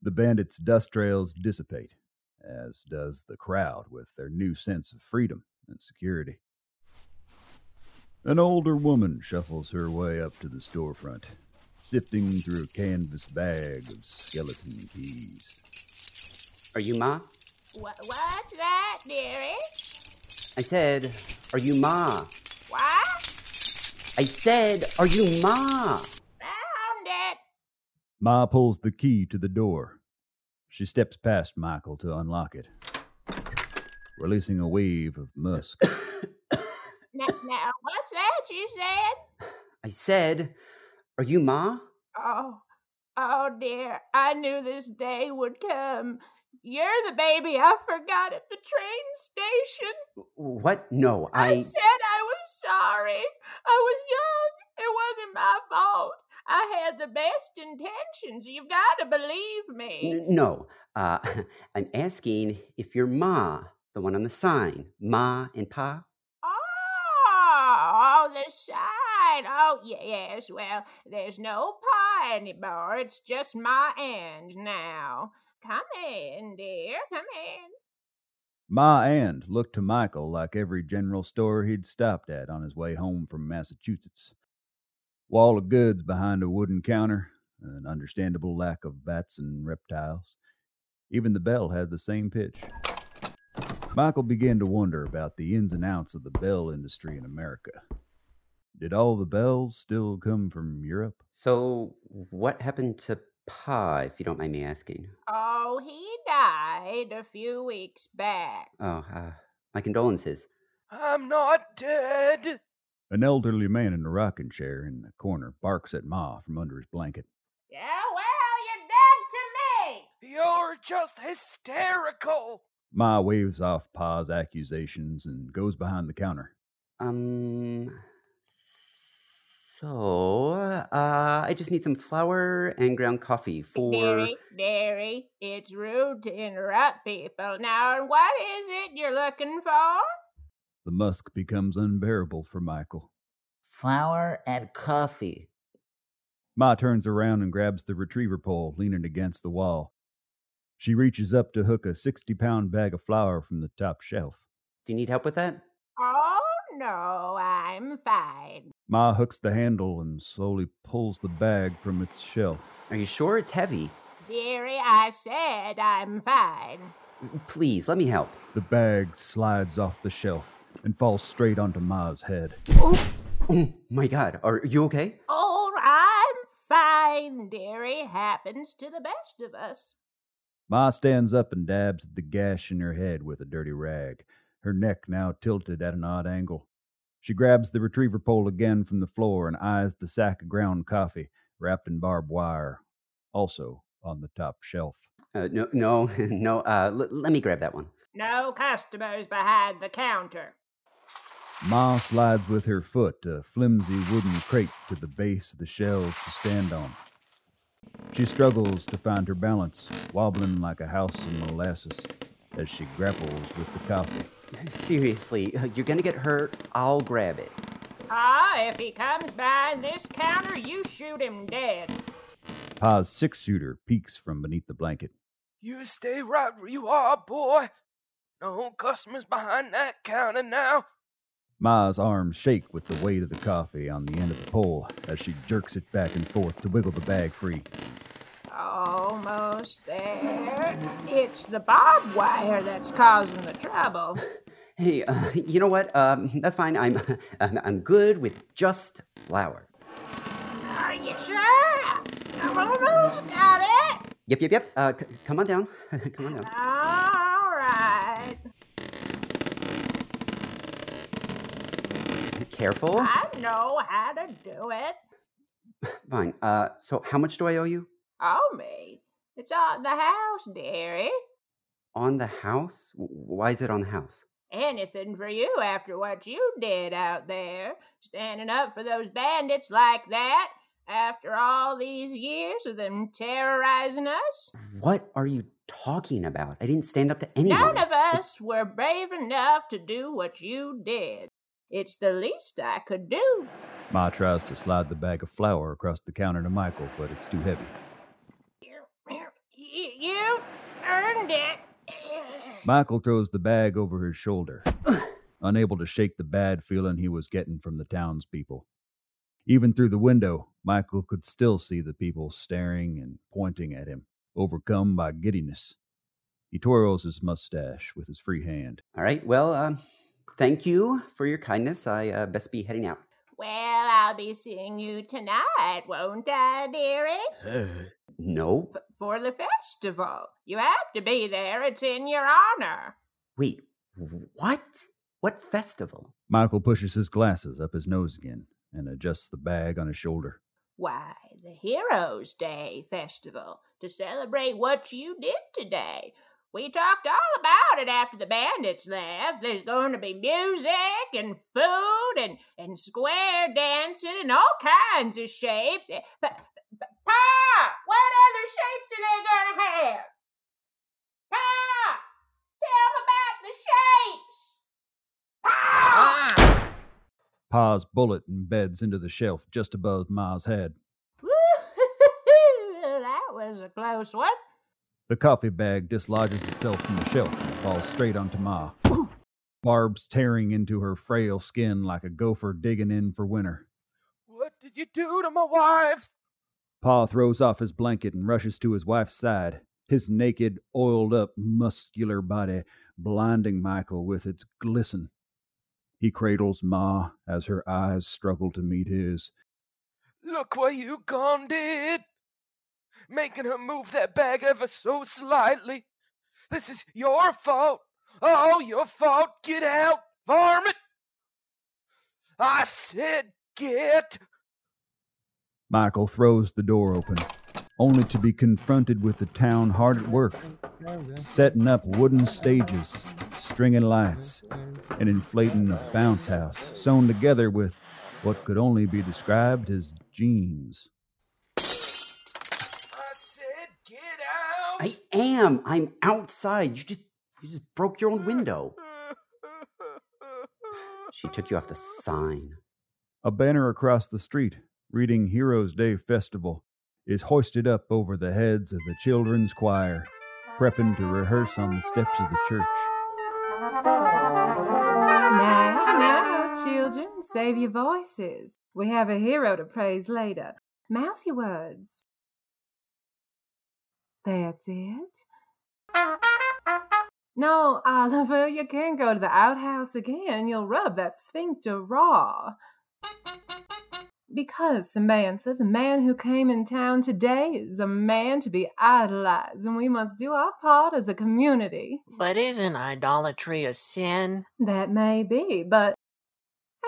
The 0.02 0.10
bandits' 0.10 0.56
dust 0.56 0.90
trails 0.94 1.34
dissipate, 1.34 1.96
as 2.42 2.86
does 2.86 3.26
the 3.28 3.36
crowd 3.36 3.88
with 3.90 4.08
their 4.16 4.30
new 4.30 4.56
sense 4.56 4.94
of 4.94 5.02
freedom 5.02 5.44
and 5.68 5.82
security. 5.82 6.40
An 8.24 8.40
older 8.40 8.78
woman 8.78 9.20
shuffles 9.22 9.72
her 9.72 9.90
way 9.90 10.22
up 10.22 10.40
to 10.40 10.48
the 10.48 10.60
storefront, 10.60 11.26
sifting 11.82 12.30
through 12.30 12.64
a 12.64 12.68
canvas 12.68 13.26
bag 13.26 13.84
of 13.92 14.06
skeleton 14.06 14.88
keys. 14.96 16.72
Are 16.74 16.80
you 16.80 16.96
Ma? 16.96 17.20
What, 17.74 18.00
what's 18.06 18.56
that, 18.56 19.00
dearie? 19.06 19.56
I 20.56 20.62
said, 20.62 21.04
Are 21.52 21.60
you 21.60 21.82
Ma? 21.82 22.24
What? 24.16 24.22
I 24.22 24.26
said, 24.26 24.84
Are 25.00 25.08
you 25.08 25.42
Ma? 25.42 25.56
Found 25.56 27.06
it. 27.06 27.38
Ma 28.22 28.46
pulls 28.46 28.80
the 28.80 28.92
key 28.92 29.26
to 29.26 29.38
the 29.40 29.50
door. 29.50 30.00
She 30.70 30.86
steps 30.86 31.18
past 31.18 31.58
Michael 31.58 31.98
to 31.98 32.16
unlock 32.18 32.56
it, 32.56 32.70
releasing 34.20 34.60
a 34.60 34.68
wave 34.68 35.18
of 35.18 35.30
musk. 35.36 35.82
Now, 37.16 37.28
now, 37.46 37.70
what's 37.84 38.10
that 38.10 38.50
you 38.50 38.68
said? 38.76 39.50
I 39.84 39.90
said, 39.90 40.56
Are 41.20 41.24
you 41.24 41.40
Ma? 41.40 41.78
Oh, 42.18 42.58
oh 43.16 43.50
dear, 43.60 44.00
I 44.16 44.34
knew 44.34 44.64
this 44.64 44.88
day 44.88 45.30
would 45.30 45.60
come. 45.60 46.18
You're 46.66 47.04
the 47.06 47.16
baby 47.16 47.58
I 47.58 47.76
forgot 47.86 48.32
at 48.32 48.50
the 48.50 48.56
train 48.56 49.06
station. 49.16 49.94
What? 50.36 50.90
No, 50.92 51.30
I, 51.34 51.50
I. 51.50 51.62
said 51.62 51.82
I 51.82 52.24
was 52.24 52.62
sorry. 52.62 53.22
I 53.66 53.82
was 53.84 54.06
young. 54.10 54.52
It 54.78 54.92
wasn't 54.96 55.36
my 55.36 55.60
fault. 55.70 56.14
I 56.48 56.84
had 56.86 57.00
the 57.00 57.08
best 57.14 57.60
intentions. 57.62 58.48
You've 58.48 58.70
got 58.70 58.98
to 59.02 59.06
believe 59.06 59.76
me. 59.76 60.22
N- 60.22 60.36
no, 60.36 60.68
uh, 60.96 61.20
I'm 61.76 61.88
asking 61.94 62.58
if 62.78 62.96
your 62.96 63.08
ma, 63.08 63.64
the 63.94 64.02
one 64.02 64.16
on 64.16 64.24
the 64.24 64.30
sign, 64.30 64.86
ma 65.02 65.48
and 65.54 65.70
pa. 65.70 66.06
Oh, 66.46 68.30
the 68.34 68.50
sign. 68.50 69.44
Oh, 69.46 69.80
yes. 69.84 70.50
Well, 70.50 70.86
there's 71.06 71.40
no 71.40 71.74
pie 71.82 72.38
anymore. 72.38 72.96
It's 72.96 73.20
just 73.20 73.54
my 73.54 73.92
end 74.00 74.56
now. 74.56 75.32
Come 75.66 75.80
in, 76.06 76.58
dear. 76.58 76.98
Come 77.10 77.24
in. 77.34 77.72
Ma 78.68 79.04
and 79.04 79.46
looked 79.48 79.74
to 79.76 79.82
Michael 79.82 80.30
like 80.30 80.58
every 80.58 80.84
general 80.84 81.24
store 81.24 81.64
he'd 81.64 81.86
stopped 81.86 82.30
at 82.30 82.50
on 82.50 82.64
his 82.64 82.76
way 82.76 82.96
home 82.96 83.28
from 83.30 83.48
Massachusetts. 83.48 84.34
Wall 85.30 85.58
of 85.58 85.70
goods 85.70 86.04
behind 86.04 86.44
a 86.44 86.50
wooden 86.50 86.82
counter, 86.82 87.30
an 87.62 87.86
understandable 87.88 88.58
lack 88.58 88.84
of 88.84 89.06
bats 89.06 89.40
and 89.40 89.66
reptiles. 89.66 90.36
Even 91.10 91.32
the 91.32 91.40
bell 91.40 91.70
had 91.70 91.90
the 91.90 91.98
same 91.98 92.30
pitch. 92.30 92.56
Michael 93.96 94.24
began 94.24 94.60
to 94.60 94.66
wonder 94.66 95.06
about 95.06 95.38
the 95.38 95.56
ins 95.56 95.72
and 95.72 95.86
outs 95.86 96.14
of 96.14 96.26
the 96.26 96.32
bell 96.32 96.72
industry 96.72 97.18
in 97.18 97.24
America. 97.24 97.72
Did 98.78 98.92
all 98.92 99.16
the 99.16 99.26
bells 99.26 99.78
still 99.78 100.18
come 100.18 100.50
from 100.50 100.84
Europe? 100.84 101.24
So, 101.30 101.96
what 102.10 102.62
happened 102.62 102.98
to 103.00 103.20
pa, 103.48 104.00
if 104.00 104.20
you 104.20 104.26
don't 104.26 104.40
mind 104.40 104.54
me 104.54 104.64
asking? 104.64 105.08
Oh, 105.28 105.82
he 105.84 106.18
died 106.26 107.12
a 107.12 107.24
few 107.24 107.64
weeks 107.64 108.08
back. 108.08 108.72
Oh, 108.80 109.06
uh, 109.14 109.32
my 109.74 109.82
condolences. 109.82 110.48
I'm 110.92 111.28
not 111.28 111.76
dead. 111.76 112.60
An 113.12 113.24
elderly 113.24 113.68
man 113.68 113.94
in 113.94 114.06
a 114.06 114.10
rocking 114.10 114.50
chair 114.50 114.86
in 114.86 115.02
the 115.02 115.12
corner 115.18 115.54
barks 115.62 115.94
at 115.94 116.06
Ma 116.06 116.40
from 116.40 116.58
under 116.58 116.78
his 116.78 116.88
blanket. 116.92 117.26
Yeah, 117.72 118.02
well, 118.14 118.58
you're 118.68 118.88
dead 118.88 119.22
to 119.34 120.30
me. 120.30 120.34
You're 120.34 120.76
just 120.84 121.20
hysterical. 121.20 122.64
Ma 122.92 123.20
waves 123.20 123.62
off 123.62 123.88
Pa's 123.94 124.30
accusations 124.30 125.26
and 125.26 125.52
goes 125.52 125.76
behind 125.76 126.08
the 126.08 126.14
counter. 126.14 126.52
Um. 127.00 127.92
So, 129.84 130.54
uh, 130.54 130.88
I 130.94 131.54
just 131.58 131.70
need 131.70 131.84
some 131.84 131.96
flour 131.96 132.70
and 132.78 132.96
ground 132.96 133.20
coffee 133.20 133.62
for. 133.62 133.92
Derry, 133.92 134.38
Derry, 134.58 135.26
it's 135.42 135.76
rude 135.76 136.24
to 136.24 136.34
interrupt 136.34 137.04
people. 137.04 137.58
Now, 137.60 138.06
what 138.08 138.34
is 138.60 138.68
it 138.70 138.92
you're 138.94 139.14
looking 139.14 139.60
for? 139.62 139.98
The 140.86 140.92
musk 140.92 141.34
becomes 141.34 141.76
unbearable 141.76 142.46
for 142.46 142.62
Michael. 142.62 143.12
Flour 143.66 144.40
and 144.48 144.72
coffee. 144.72 145.50
Ma 146.56 146.76
turns 146.76 147.06
around 147.06 147.42
and 147.42 147.52
grabs 147.52 147.84
the 147.84 147.94
retriever 147.94 148.38
pole 148.38 148.76
leaning 148.78 149.04
against 149.04 149.44
the 149.44 149.50
wall. 149.50 149.92
She 150.78 150.96
reaches 150.96 151.34
up 151.34 151.52
to 151.54 151.66
hook 151.66 151.86
a 151.86 151.94
60 151.94 152.34
pound 152.36 152.72
bag 152.72 152.94
of 152.94 153.04
flour 153.04 153.42
from 153.42 153.60
the 153.60 153.72
top 153.78 154.00
shelf. 154.00 154.40
Do 154.86 154.94
you 154.94 154.96
need 154.96 155.10
help 155.10 155.26
with 155.26 155.36
that? 155.36 155.62
No, 156.76 157.36
I'm 157.40 157.98
fine. 157.98 158.72
Ma 158.88 159.14
hooks 159.14 159.38
the 159.38 159.54
handle 159.54 160.02
and 160.02 160.22
slowly 160.22 160.68
pulls 160.84 161.20
the 161.20 161.30
bag 161.30 161.78
from 161.80 162.02
its 162.02 162.20
shelf. 162.20 162.80
Are 162.90 162.96
you 162.96 163.06
sure 163.06 163.38
it's 163.38 163.52
heavy? 163.52 163.92
Dearie, 164.28 164.80
I 164.84 165.12
said 165.12 165.78
I'm 165.80 166.22
fine. 166.22 166.80
Mm, 167.24 167.48
please, 167.48 167.88
let 167.88 167.98
me 167.98 168.08
help. 168.08 168.30
The 168.56 168.62
bag 168.62 169.16
slides 169.16 169.78
off 169.78 170.02
the 170.02 170.10
shelf 170.10 170.58
and 170.84 170.98
falls 170.98 171.22
straight 171.22 171.60
onto 171.60 171.80
Ma's 171.80 172.24
head. 172.24 172.56
Oh, 172.72 173.08
oh 173.50 173.74
my 173.90 174.08
god, 174.08 174.40
are 174.44 174.62
you 174.66 174.86
okay? 174.86 175.16
Oh, 175.30 175.72
I'm 175.80 176.36
fine, 176.68 177.50
dearie. 177.50 178.06
Happens 178.08 178.74
to 178.76 178.90
the 178.90 179.02
best 179.02 179.42
of 179.42 179.54
us. 179.54 179.96
Ma 180.70 180.90
stands 180.90 181.34
up 181.34 181.52
and 181.52 181.68
dabs 181.68 182.06
at 182.06 182.16
the 182.16 182.22
gash 182.22 182.72
in 182.72 182.80
her 182.80 182.94
head 182.94 183.22
with 183.22 183.42
a 183.42 183.46
dirty 183.46 183.72
rag, 183.72 184.24
her 184.64 184.74
neck 184.74 185.04
now 185.08 185.34
tilted 185.42 185.82
at 185.82 185.94
an 185.94 186.04
odd 186.04 186.28
angle. 186.28 186.68
She 187.22 187.34
grabs 187.34 187.72
the 187.72 187.80
retriever 187.80 188.20
pole 188.20 188.48
again 188.48 188.84
from 188.84 189.00
the 189.00 189.08
floor 189.08 189.48
and 189.48 189.56
eyes 189.58 189.96
the 189.96 190.08
sack 190.08 190.42
of 190.42 190.50
ground 190.50 190.86
coffee 190.86 191.30
wrapped 191.60 191.88
in 191.88 192.00
barbed 192.00 192.30
wire, 192.30 192.82
also 193.32 193.84
on 194.04 194.22
the 194.22 194.30
top 194.36 194.58
shelf. 194.62 194.98
Uh, 195.34 195.48
no, 195.52 195.68
no, 195.72 196.06
no. 196.18 196.60
Uh, 196.60 196.92
l- 196.94 197.08
let 197.12 197.32
me 197.32 197.40
grab 197.42 197.60
that 197.60 197.74
one. 197.74 197.88
No 198.14 198.52
customers 198.52 199.28
behind 199.28 199.82
the 199.82 199.90
counter. 199.90 200.56
Ma 201.66 201.98
slides 201.98 202.50
with 202.50 202.66
her 202.66 202.82
foot 202.82 203.26
a 203.26 203.42
flimsy 203.42 204.00
wooden 204.12 204.34
crate 204.42 204.70
to 204.90 204.96
the 204.96 205.08
base 205.08 205.54
of 205.54 205.60
the 205.60 205.66
shelf 205.66 206.22
to 206.26 206.32
stand 206.32 206.74
on. 206.74 206.94
She 208.14 208.26
struggles 208.26 208.86
to 208.88 208.98
find 208.98 209.28
her 209.28 209.36
balance, 209.36 209.90
wobbling 210.12 210.60
like 210.60 210.82
a 210.82 210.88
house 210.88 211.16
in 211.26 211.40
molasses 211.40 212.00
as 212.58 212.70
she 212.70 212.86
grapples 212.98 213.56
with 213.58 213.72
the 213.74 213.80
coffee. 213.88 214.26
Seriously, 214.70 215.56
uh, 215.56 215.66
you're 215.76 215.86
gonna 215.86 216.02
get 216.02 216.16
hurt. 216.16 216.56
I'll 216.74 217.02
grab 217.02 217.40
it. 217.40 217.52
Ah, 218.10 218.68
if 218.68 218.78
he 218.78 218.92
comes 218.92 219.34
behind 219.34 219.84
this 219.84 220.06
counter, 220.06 220.58
you 220.58 220.84
shoot 220.84 221.22
him 221.22 221.46
dead. 221.46 221.92
Pa's 222.76 223.10
six 223.10 223.42
shooter 223.42 223.80
peeks 223.88 224.18
from 224.18 224.42
beneath 224.42 224.68
the 224.68 224.74
blanket. 224.74 225.12
You 225.62 225.86
stay 225.86 226.22
right 226.22 226.52
where 226.58 226.68
you 226.68 226.88
are, 226.88 227.18
boy. 227.18 227.70
No 228.42 228.72
customers 228.72 229.24
behind 229.24 229.74
that 229.74 230.04
counter 230.04 230.44
now. 230.44 230.86
Ma's 231.60 231.98
arms 231.98 232.36
shake 232.36 232.74
with 232.74 232.86
the 232.88 233.04
weight 233.04 233.24
of 233.24 233.30
the 233.30 233.38
coffee 233.38 233.90
on 233.90 234.06
the 234.06 234.20
end 234.20 234.32
of 234.32 234.46
the 234.46 234.52
pole 234.52 234.86
as 235.08 235.20
she 235.20 235.34
jerks 235.48 235.78
it 235.78 235.90
back 235.94 236.14
and 236.16 236.28
forth 236.28 236.62
to 236.62 236.68
wiggle 236.68 236.92
the 236.92 237.00
bag 237.02 237.32
free. 237.32 237.64
Almost 238.52 239.86
there. 239.86 240.78
It's 241.08 241.46
the 241.46 241.62
barbed 241.62 242.14
wire 242.14 242.62
that's 242.62 242.92
causing 242.92 243.42
the 243.42 243.54
trouble. 243.54 244.18
Hey, 244.76 245.04
uh, 245.04 245.30
you 245.36 245.60
know 245.60 245.68
what? 245.68 245.96
Um, 245.96 246.32
that's 246.42 246.56
fine. 246.56 246.76
I'm, 246.78 247.00
I'm, 247.42 247.60
I'm 247.64 247.80
good 247.80 248.18
with 248.18 248.54
just 248.56 249.02
flour. 249.16 249.68
Are 250.78 250.96
you 250.96 251.14
sure? 251.18 251.38
I've 252.42 252.58
almost 252.58 253.28
got 253.28 253.62
it. 253.62 254.14
Yep, 254.28 254.42
yep, 254.42 254.52
yep. 254.52 254.72
Uh, 254.76 254.94
c- 255.00 255.06
come 255.26 255.40
on 255.40 255.46
down. 255.48 255.68
come 256.14 256.26
on 256.26 256.34
down. 256.34 256.46
All 256.46 257.52
right. 257.56 258.38
Careful. 262.50 263.00
I 263.00 263.28
know 263.40 263.80
how 263.88 264.14
to 264.14 264.28
do 264.44 264.72
it. 264.72 265.90
Fine. 266.10 266.34
Uh, 266.42 266.70
so 266.80 267.04
how 267.06 267.18
much 267.18 267.38
do 267.38 267.48
I 267.48 267.58
owe 267.58 267.64
you? 267.64 267.88
Oh, 268.22 268.56
me. 268.58 269.02
It's 269.36 269.52
on 269.52 269.84
the 269.84 269.90
house, 269.90 270.48
dearie. 270.54 271.10
On 271.96 272.18
the 272.18 272.28
house? 272.28 272.92
W- 272.96 273.10
Why 273.12 273.52
is 273.52 273.62
it 273.62 273.70
on 273.70 273.82
the 273.82 273.88
house? 273.88 274.24
Anything 274.54 275.16
for 275.16 275.28
you 275.28 275.50
after 275.64 275.98
what 275.98 276.28
you 276.28 276.54
did 276.62 276.94
out 276.94 277.28
there, 277.28 277.74
standing 278.02 278.50
up 278.50 278.76
for 278.76 278.84
those 278.84 279.10
bandits 279.10 279.72
like 279.72 280.08
that, 280.12 280.50
after 280.88 281.34
all 281.36 281.76
these 281.76 282.12
years 282.16 282.66
of 282.68 282.78
them 282.78 283.10
terrorizing 283.12 284.06
us. 284.08 284.52
What 284.80 285.10
are 285.16 285.26
you 285.26 285.46
talking 285.68 286.24
about? 286.24 286.58
I 286.62 286.68
didn't 286.68 286.86
stand 286.86 287.10
up 287.10 287.20
to 287.22 287.30
anyone. 287.38 287.58
None 287.60 287.78
of 287.80 287.92
us 287.92 288.40
were 288.40 288.64
brave 288.66 289.12
enough 289.12 289.70
to 289.72 289.80
do 289.80 290.14
what 290.14 290.40
you 290.40 290.82
did. 290.86 291.30
It's 291.72 291.98
the 291.98 292.12
least 292.14 292.60
I 292.64 292.80
could 292.80 293.10
do. 293.10 293.48
Ma 293.92 294.12
tries 294.12 294.44
to 294.44 294.56
slide 294.56 294.88
the 294.88 294.94
bag 294.96 295.24
of 295.24 295.32
flour 295.32 295.72
across 295.72 296.00
the 296.02 296.12
counter 296.12 296.44
to 296.44 296.50
Michael, 296.50 296.88
but 296.98 297.10
it's 297.10 297.26
too 297.26 297.40
heavy. 297.40 297.66
Y- 299.10 299.94
You've 299.98 300.48
earned 300.88 301.32
it. 301.32 301.60
Michael 302.66 303.00
throws 303.00 303.30
the 303.30 303.40
bag 303.40 303.76
over 303.76 304.06
his 304.06 304.16
shoulder, 304.16 304.64
unable 305.42 305.78
to 305.78 305.86
shake 305.86 306.16
the 306.16 306.24
bad 306.24 306.64
feeling 306.64 306.98
he 306.98 307.10
was 307.10 307.28
getting 307.28 307.60
from 307.60 307.78
the 307.78 307.84
townspeople. 307.84 308.66
Even 309.46 309.74
through 309.74 309.90
the 309.90 309.98
window, 309.98 310.48
Michael 310.64 311.04
could 311.04 311.26
still 311.26 311.58
see 311.58 311.82
the 311.82 311.94
people 311.94 312.32
staring 312.32 313.00
and 313.00 313.20
pointing 313.34 313.74
at 313.74 313.88
him, 313.88 314.06
overcome 314.38 314.96
by 314.96 315.12
giddiness. 315.12 315.76
He 316.52 316.60
twirls 316.60 317.04
his 317.04 317.22
mustache 317.22 317.92
with 317.98 318.08
his 318.08 318.20
free 318.20 318.46
hand. 318.46 318.82
All 318.98 319.04
right. 319.04 319.26
Well, 319.26 319.54
um, 319.54 319.80
thank 320.38 320.66
you 320.66 321.02
for 321.16 321.26
your 321.26 321.40
kindness. 321.40 321.86
I 321.86 322.10
uh, 322.10 322.28
best 322.28 322.54
be 322.54 322.64
heading 322.64 322.86
out. 322.86 323.00
Well, 323.38 323.50
I'll 323.50 324.16
be 324.16 324.34
seeing 324.34 324.80
you 324.80 325.04
tonight, 325.04 325.84
won't 325.86 326.30
I, 326.30 326.68
dearie? 326.72 327.90
No. 328.18 328.70
F- 328.76 328.82
for 328.98 329.20
the 329.20 329.32
festival. 329.32 330.26
You 330.46 330.58
have 330.58 330.92
to 330.96 331.02
be 331.02 331.28
there. 331.28 331.64
It's 331.64 331.84
in 331.84 332.08
your 332.08 332.26
honor. 332.26 332.96
Wait. 333.38 333.62
What? 334.36 334.62
What 335.22 335.42
festival? 335.44 336.14
Michael 336.30 336.60
pushes 336.62 336.94
his 336.96 337.10
glasses 337.10 337.60
up 337.60 337.74
his 337.74 337.88
nose 337.88 338.18
again 338.18 338.46
and 338.74 338.88
adjusts 338.88 339.30
the 339.30 339.38
bag 339.38 339.78
on 339.78 339.88
his 339.88 339.98
shoulder. 339.98 340.42
Why, 340.76 341.14
the 341.44 341.56
Heroes 341.62 342.34
Day 342.34 342.84
Festival 342.90 343.60
to 343.80 343.88
celebrate 343.90 344.58
what 344.58 344.92
you 344.92 345.16
did 345.22 345.36
today. 345.54 346.14
We 346.52 346.70
talked 346.70 347.08
all 347.08 347.40
about 347.40 347.82
it 347.82 347.88
after 347.90 348.18
the 348.18 348.26
bandits 348.28 348.88
left. 348.88 349.42
There's 349.42 349.64
going 349.64 349.92
to 349.92 349.98
be 349.98 350.14
music 350.14 350.72
and 351.16 351.36
food 351.38 352.14
and, 352.20 352.38
and 352.58 352.78
square 352.78 353.48
dancing 353.56 354.14
and 354.22 354.32
all 354.32 354.44
kinds 354.94 355.18
of 355.18 355.30
shapes. 355.30 355.90
Eh, 355.90 356.00
But, 356.22 356.38
but, 356.38 356.42
Pa, 357.06 357.72
what 357.86 358.12
other 358.26 358.46
shapes 358.48 358.90
are 358.94 359.02
they 359.04 359.20
to 359.24 359.62
have? 359.62 360.06
Pa, 361.32 362.00
tell 362.62 362.88
them 362.90 362.96
about 363.04 363.36
the 363.44 363.54
shapes. 363.54 364.58
Pa! 365.44 366.74
Pa's 367.52 367.86
bullet 367.86 368.24
embeds 368.30 368.82
into 368.82 368.98
the 368.98 369.10
shelf 369.10 369.46
just 369.52 369.74
above 369.76 370.10
Ma's 370.10 370.46
head. 370.46 370.74
that 372.82 373.22
was 373.32 373.62
a 373.62 373.70
close 373.70 374.14
one. 374.14 374.30
The 375.10 375.16
coffee 375.16 375.50
bag 375.50 375.90
dislodges 375.90 376.44
itself 376.46 376.82
from 376.82 376.98
the 376.98 377.10
shelf 377.10 377.30
and 377.44 377.54
falls 377.60 377.88
straight 377.88 378.16
onto 378.16 378.38
Ma. 378.38 378.72
Barbs 379.62 380.08
tearing 380.08 380.52
into 380.52 380.80
her 380.82 380.96
frail 380.96 381.40
skin 381.40 381.84
like 381.84 382.04
a 382.04 382.10
gopher 382.10 382.54
digging 382.54 382.92
in 382.92 383.14
for 383.14 383.26
winter. 383.26 383.68
What 384.28 384.54
did 384.60 384.76
you 384.76 384.86
do 384.94 385.22
to 385.22 385.30
my 385.30 385.44
wife? 385.44 386.10
Pa 386.84 387.06
throws 387.06 387.40
off 387.40 387.60
his 387.60 387.72
blanket 387.72 388.14
and 388.14 388.28
rushes 388.28 388.60
to 388.60 388.74
his 388.74 388.86
wife's 388.86 389.14
side, 389.14 389.62
his 389.88 390.10
naked, 390.10 390.60
oiled 390.76 391.14
up, 391.14 391.32
muscular 391.38 392.22
body 392.22 392.64
blinding 392.98 393.62
Michael 393.62 394.06
with 394.06 394.26
its 394.26 394.44
glisten. 394.60 395.10
He 396.02 396.12
cradles 396.12 396.62
Ma 396.62 397.12
as 397.26 397.46
her 397.46 397.68
eyes 397.68 398.06
struggle 398.06 398.52
to 398.52 398.62
meet 398.62 398.90
his. 398.90 399.32
Look 400.26 400.58
what 400.58 400.76
you 400.76 401.04
gone 401.06 401.48
did. 401.48 402.02
Making 403.10 403.46
her 403.46 403.58
move 403.58 403.92
that 403.92 404.14
bag 404.14 404.44
ever 404.44 404.68
so 404.68 405.04
slightly. 405.06 405.86
This 406.52 406.68
is 406.68 406.84
your 406.94 407.32
fault. 407.32 407.80
Oh, 408.22 408.60
your 408.60 408.86
fault. 408.86 409.30
Get 409.42 409.64
out, 409.64 410.00
varmint. 410.28 410.76
I 412.38 412.66
said 412.66 413.32
get. 413.56 414.18
Michael 415.74 416.06
throws 416.06 416.52
the 416.52 416.62
door 416.62 416.96
open, 416.96 417.16
only 417.80 418.04
to 418.04 418.20
be 418.20 418.32
confronted 418.32 419.02
with 419.02 419.18
the 419.18 419.26
town 419.26 419.72
hard 419.72 419.98
at 419.98 420.08
work, 420.08 420.36
setting 421.16 421.68
up 421.68 421.84
wooden 421.84 422.28
stages, 422.28 423.04
stringing 423.40 423.82
lights, 423.82 424.44
and 425.00 425.10
inflating 425.10 425.72
a 425.72 425.84
bounce 425.92 426.28
house 426.28 426.80
sewn 426.80 427.08
together 427.08 427.50
with 427.50 427.80
what 428.22 428.46
could 428.46 428.60
only 428.60 428.86
be 428.86 429.02
described 429.02 429.72
as 429.72 429.96
jeans. 430.12 430.90
I 431.58 431.64
said 433.14 433.70
get 433.84 433.98
out. 434.00 434.80
I 434.80 434.96
am. 435.12 435.64
I'm 435.66 435.94
outside. 436.04 436.78
You 436.78 436.84
just 436.84 437.04
you 437.42 437.50
just 437.50 437.64
broke 437.74 438.00
your 438.00 438.12
own 438.12 438.26
window. 438.26 438.76
She 441.12 441.28
took 441.30 441.52
you 441.52 441.58
off 441.58 441.68
the 441.68 441.76
sign. 441.76 442.58
A 443.24 443.30
banner 443.30 443.70
across 443.70 444.08
the 444.08 444.18
street, 444.18 444.58
reading 444.94 445.26
Heroes 445.26 445.74
Day 445.74 445.98
Festival, 445.98 446.64
is 447.08 447.24
hoisted 447.24 447.68
up 447.68 447.86
over 447.90 448.16
the 448.16 448.32
heads 448.32 448.72
of 448.72 448.80
the 448.86 448.94
children's 449.02 449.52
choir, 449.52 450.06
prepping 450.60 450.96
to 450.98 451.06
rehearse 451.08 451.58
on 451.58 451.76
the 451.76 451.82
steps 451.82 452.20
of 452.20 452.30
the 452.30 452.38
church. 452.48 452.64
Now, 455.36 455.84
now, 455.98 456.52
children, 456.64 457.10
save 457.34 457.58
your 457.58 457.72
voices. 457.72 458.58
We 458.76 458.90
have 458.90 459.10
a 459.10 459.18
hero 459.18 459.56
to 459.56 459.66
praise 459.66 460.10
later. 460.10 460.54
Mouth 460.88 461.24
your 461.26 461.38
words. 461.38 462.06
That's 464.24 464.68
it. 464.68 465.26
No, 467.36 467.82
Oliver, 467.84 468.48
you 468.48 468.68
can't 468.68 469.00
go 469.00 469.16
to 469.16 469.20
the 469.20 469.26
outhouse 469.26 469.96
again. 469.96 470.48
You'll 470.48 470.68
rub 470.68 470.96
that 470.98 471.18
sphincter 471.18 471.82
raw. 471.82 472.52
Because, 474.34 474.92
Samantha, 474.92 475.54
the 475.54 475.66
man 475.66 476.02
who 476.02 476.16
came 476.16 476.50
in 476.50 476.66
town 476.66 477.04
today 477.04 477.50
is 477.50 477.80
a 477.80 477.86
man 477.86 478.40
to 478.42 478.50
be 478.50 478.68
idolized, 478.80 479.66
and 479.66 479.76
we 479.76 479.88
must 479.88 480.18
do 480.18 480.34
our 480.34 480.54
part 480.60 480.96
as 480.96 481.08
a 481.08 481.14
community. 481.14 482.00
But 482.18 482.36
isn't 482.36 482.76
idolatry 482.76 483.66
a 483.66 483.74
sin? 483.74 484.46
That 484.60 484.90
may 484.90 485.24
be, 485.24 485.64
but. 485.64 485.94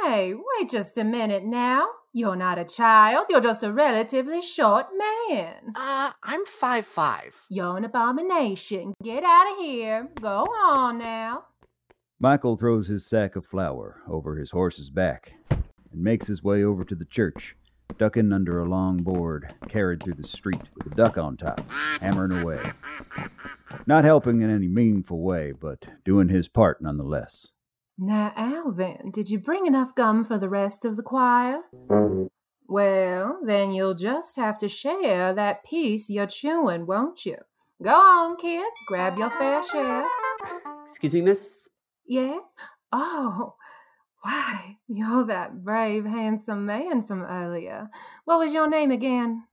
Hey, 0.04 0.34
wait 0.34 0.70
just 0.70 0.98
a 0.98 1.04
minute 1.04 1.44
now. 1.46 1.88
You're 2.12 2.36
not 2.36 2.58
a 2.58 2.66
child, 2.66 3.28
you're 3.30 3.42
just 3.42 3.64
a 3.64 3.72
relatively 3.72 4.42
short 4.42 4.88
man. 5.30 5.74
Uh, 5.76 6.12
I'm 6.24 6.46
five 6.46 6.86
five. 6.86 7.46
You're 7.50 7.78
an 7.78 7.86
abomination. 7.86 8.94
Get 9.04 9.24
out 9.24 9.52
of 9.52 9.58
here. 9.58 10.10
Go 10.22 10.44
on 10.44 10.98
now. 10.98 11.46
Michael 12.20 12.56
throws 12.56 12.88
his 12.88 13.06
sack 13.06 13.36
of 13.36 13.46
flour 13.46 14.02
over 14.08 14.38
his 14.38 14.52
horse's 14.52 14.90
back 14.90 15.34
and 15.96 16.04
makes 16.04 16.28
his 16.28 16.44
way 16.44 16.64
over 16.64 16.84
to 16.84 16.94
the 16.94 17.06
church, 17.06 17.56
ducking 17.98 18.34
under 18.34 18.60
a 18.60 18.66
long 18.66 18.98
board 18.98 19.54
carried 19.70 20.04
through 20.04 20.14
the 20.14 20.28
street 20.28 20.62
with 20.76 20.92
a 20.92 20.96
duck 20.96 21.18
on 21.18 21.38
top, 21.38 21.62
hammering 22.02 22.42
away. 22.42 22.62
Not 23.88 24.04
helping 24.04 24.42
in 24.42 24.50
any 24.50 24.68
meaningful 24.68 25.22
way, 25.22 25.54
but 25.54 25.86
doing 26.04 26.30
his 26.30 26.48
part 26.48 26.82
nonetheless. 26.82 27.52
Now, 27.98 28.34
Alvin, 28.36 29.10
did 29.12 29.30
you 29.30 29.40
bring 29.40 29.66
enough 29.66 29.96
gum 29.96 30.26
for 30.26 30.38
the 30.38 30.50
rest 30.50 30.84
of 30.84 30.98
the 30.98 31.04
choir? 31.04 31.62
Well, 32.68 33.40
then 33.46 33.72
you'll 33.72 33.96
just 33.96 34.36
have 34.36 34.58
to 34.58 34.68
share 34.68 35.34
that 35.34 35.64
piece 35.64 36.10
you're 36.10 36.28
chewing, 36.28 36.86
won't 36.86 37.26
you? 37.26 37.38
Go 37.82 37.92
on, 37.92 38.36
kids, 38.36 38.76
grab 38.88 39.18
your 39.18 39.30
fair 39.30 39.64
share. 39.64 40.06
Excuse 40.86 41.14
me, 41.14 41.22
miss? 41.22 41.70
Yes? 42.06 42.56
Oh, 42.92 43.56
why, 44.26 44.78
you're 44.88 45.26
that 45.26 45.64
brave, 45.64 46.06
handsome 46.06 46.66
man 46.66 47.04
from 47.04 47.24
earlier. 47.24 47.90
What 48.26 48.40
was 48.40 48.54
your 48.54 48.68
name 48.68 48.92
again? 48.92 49.44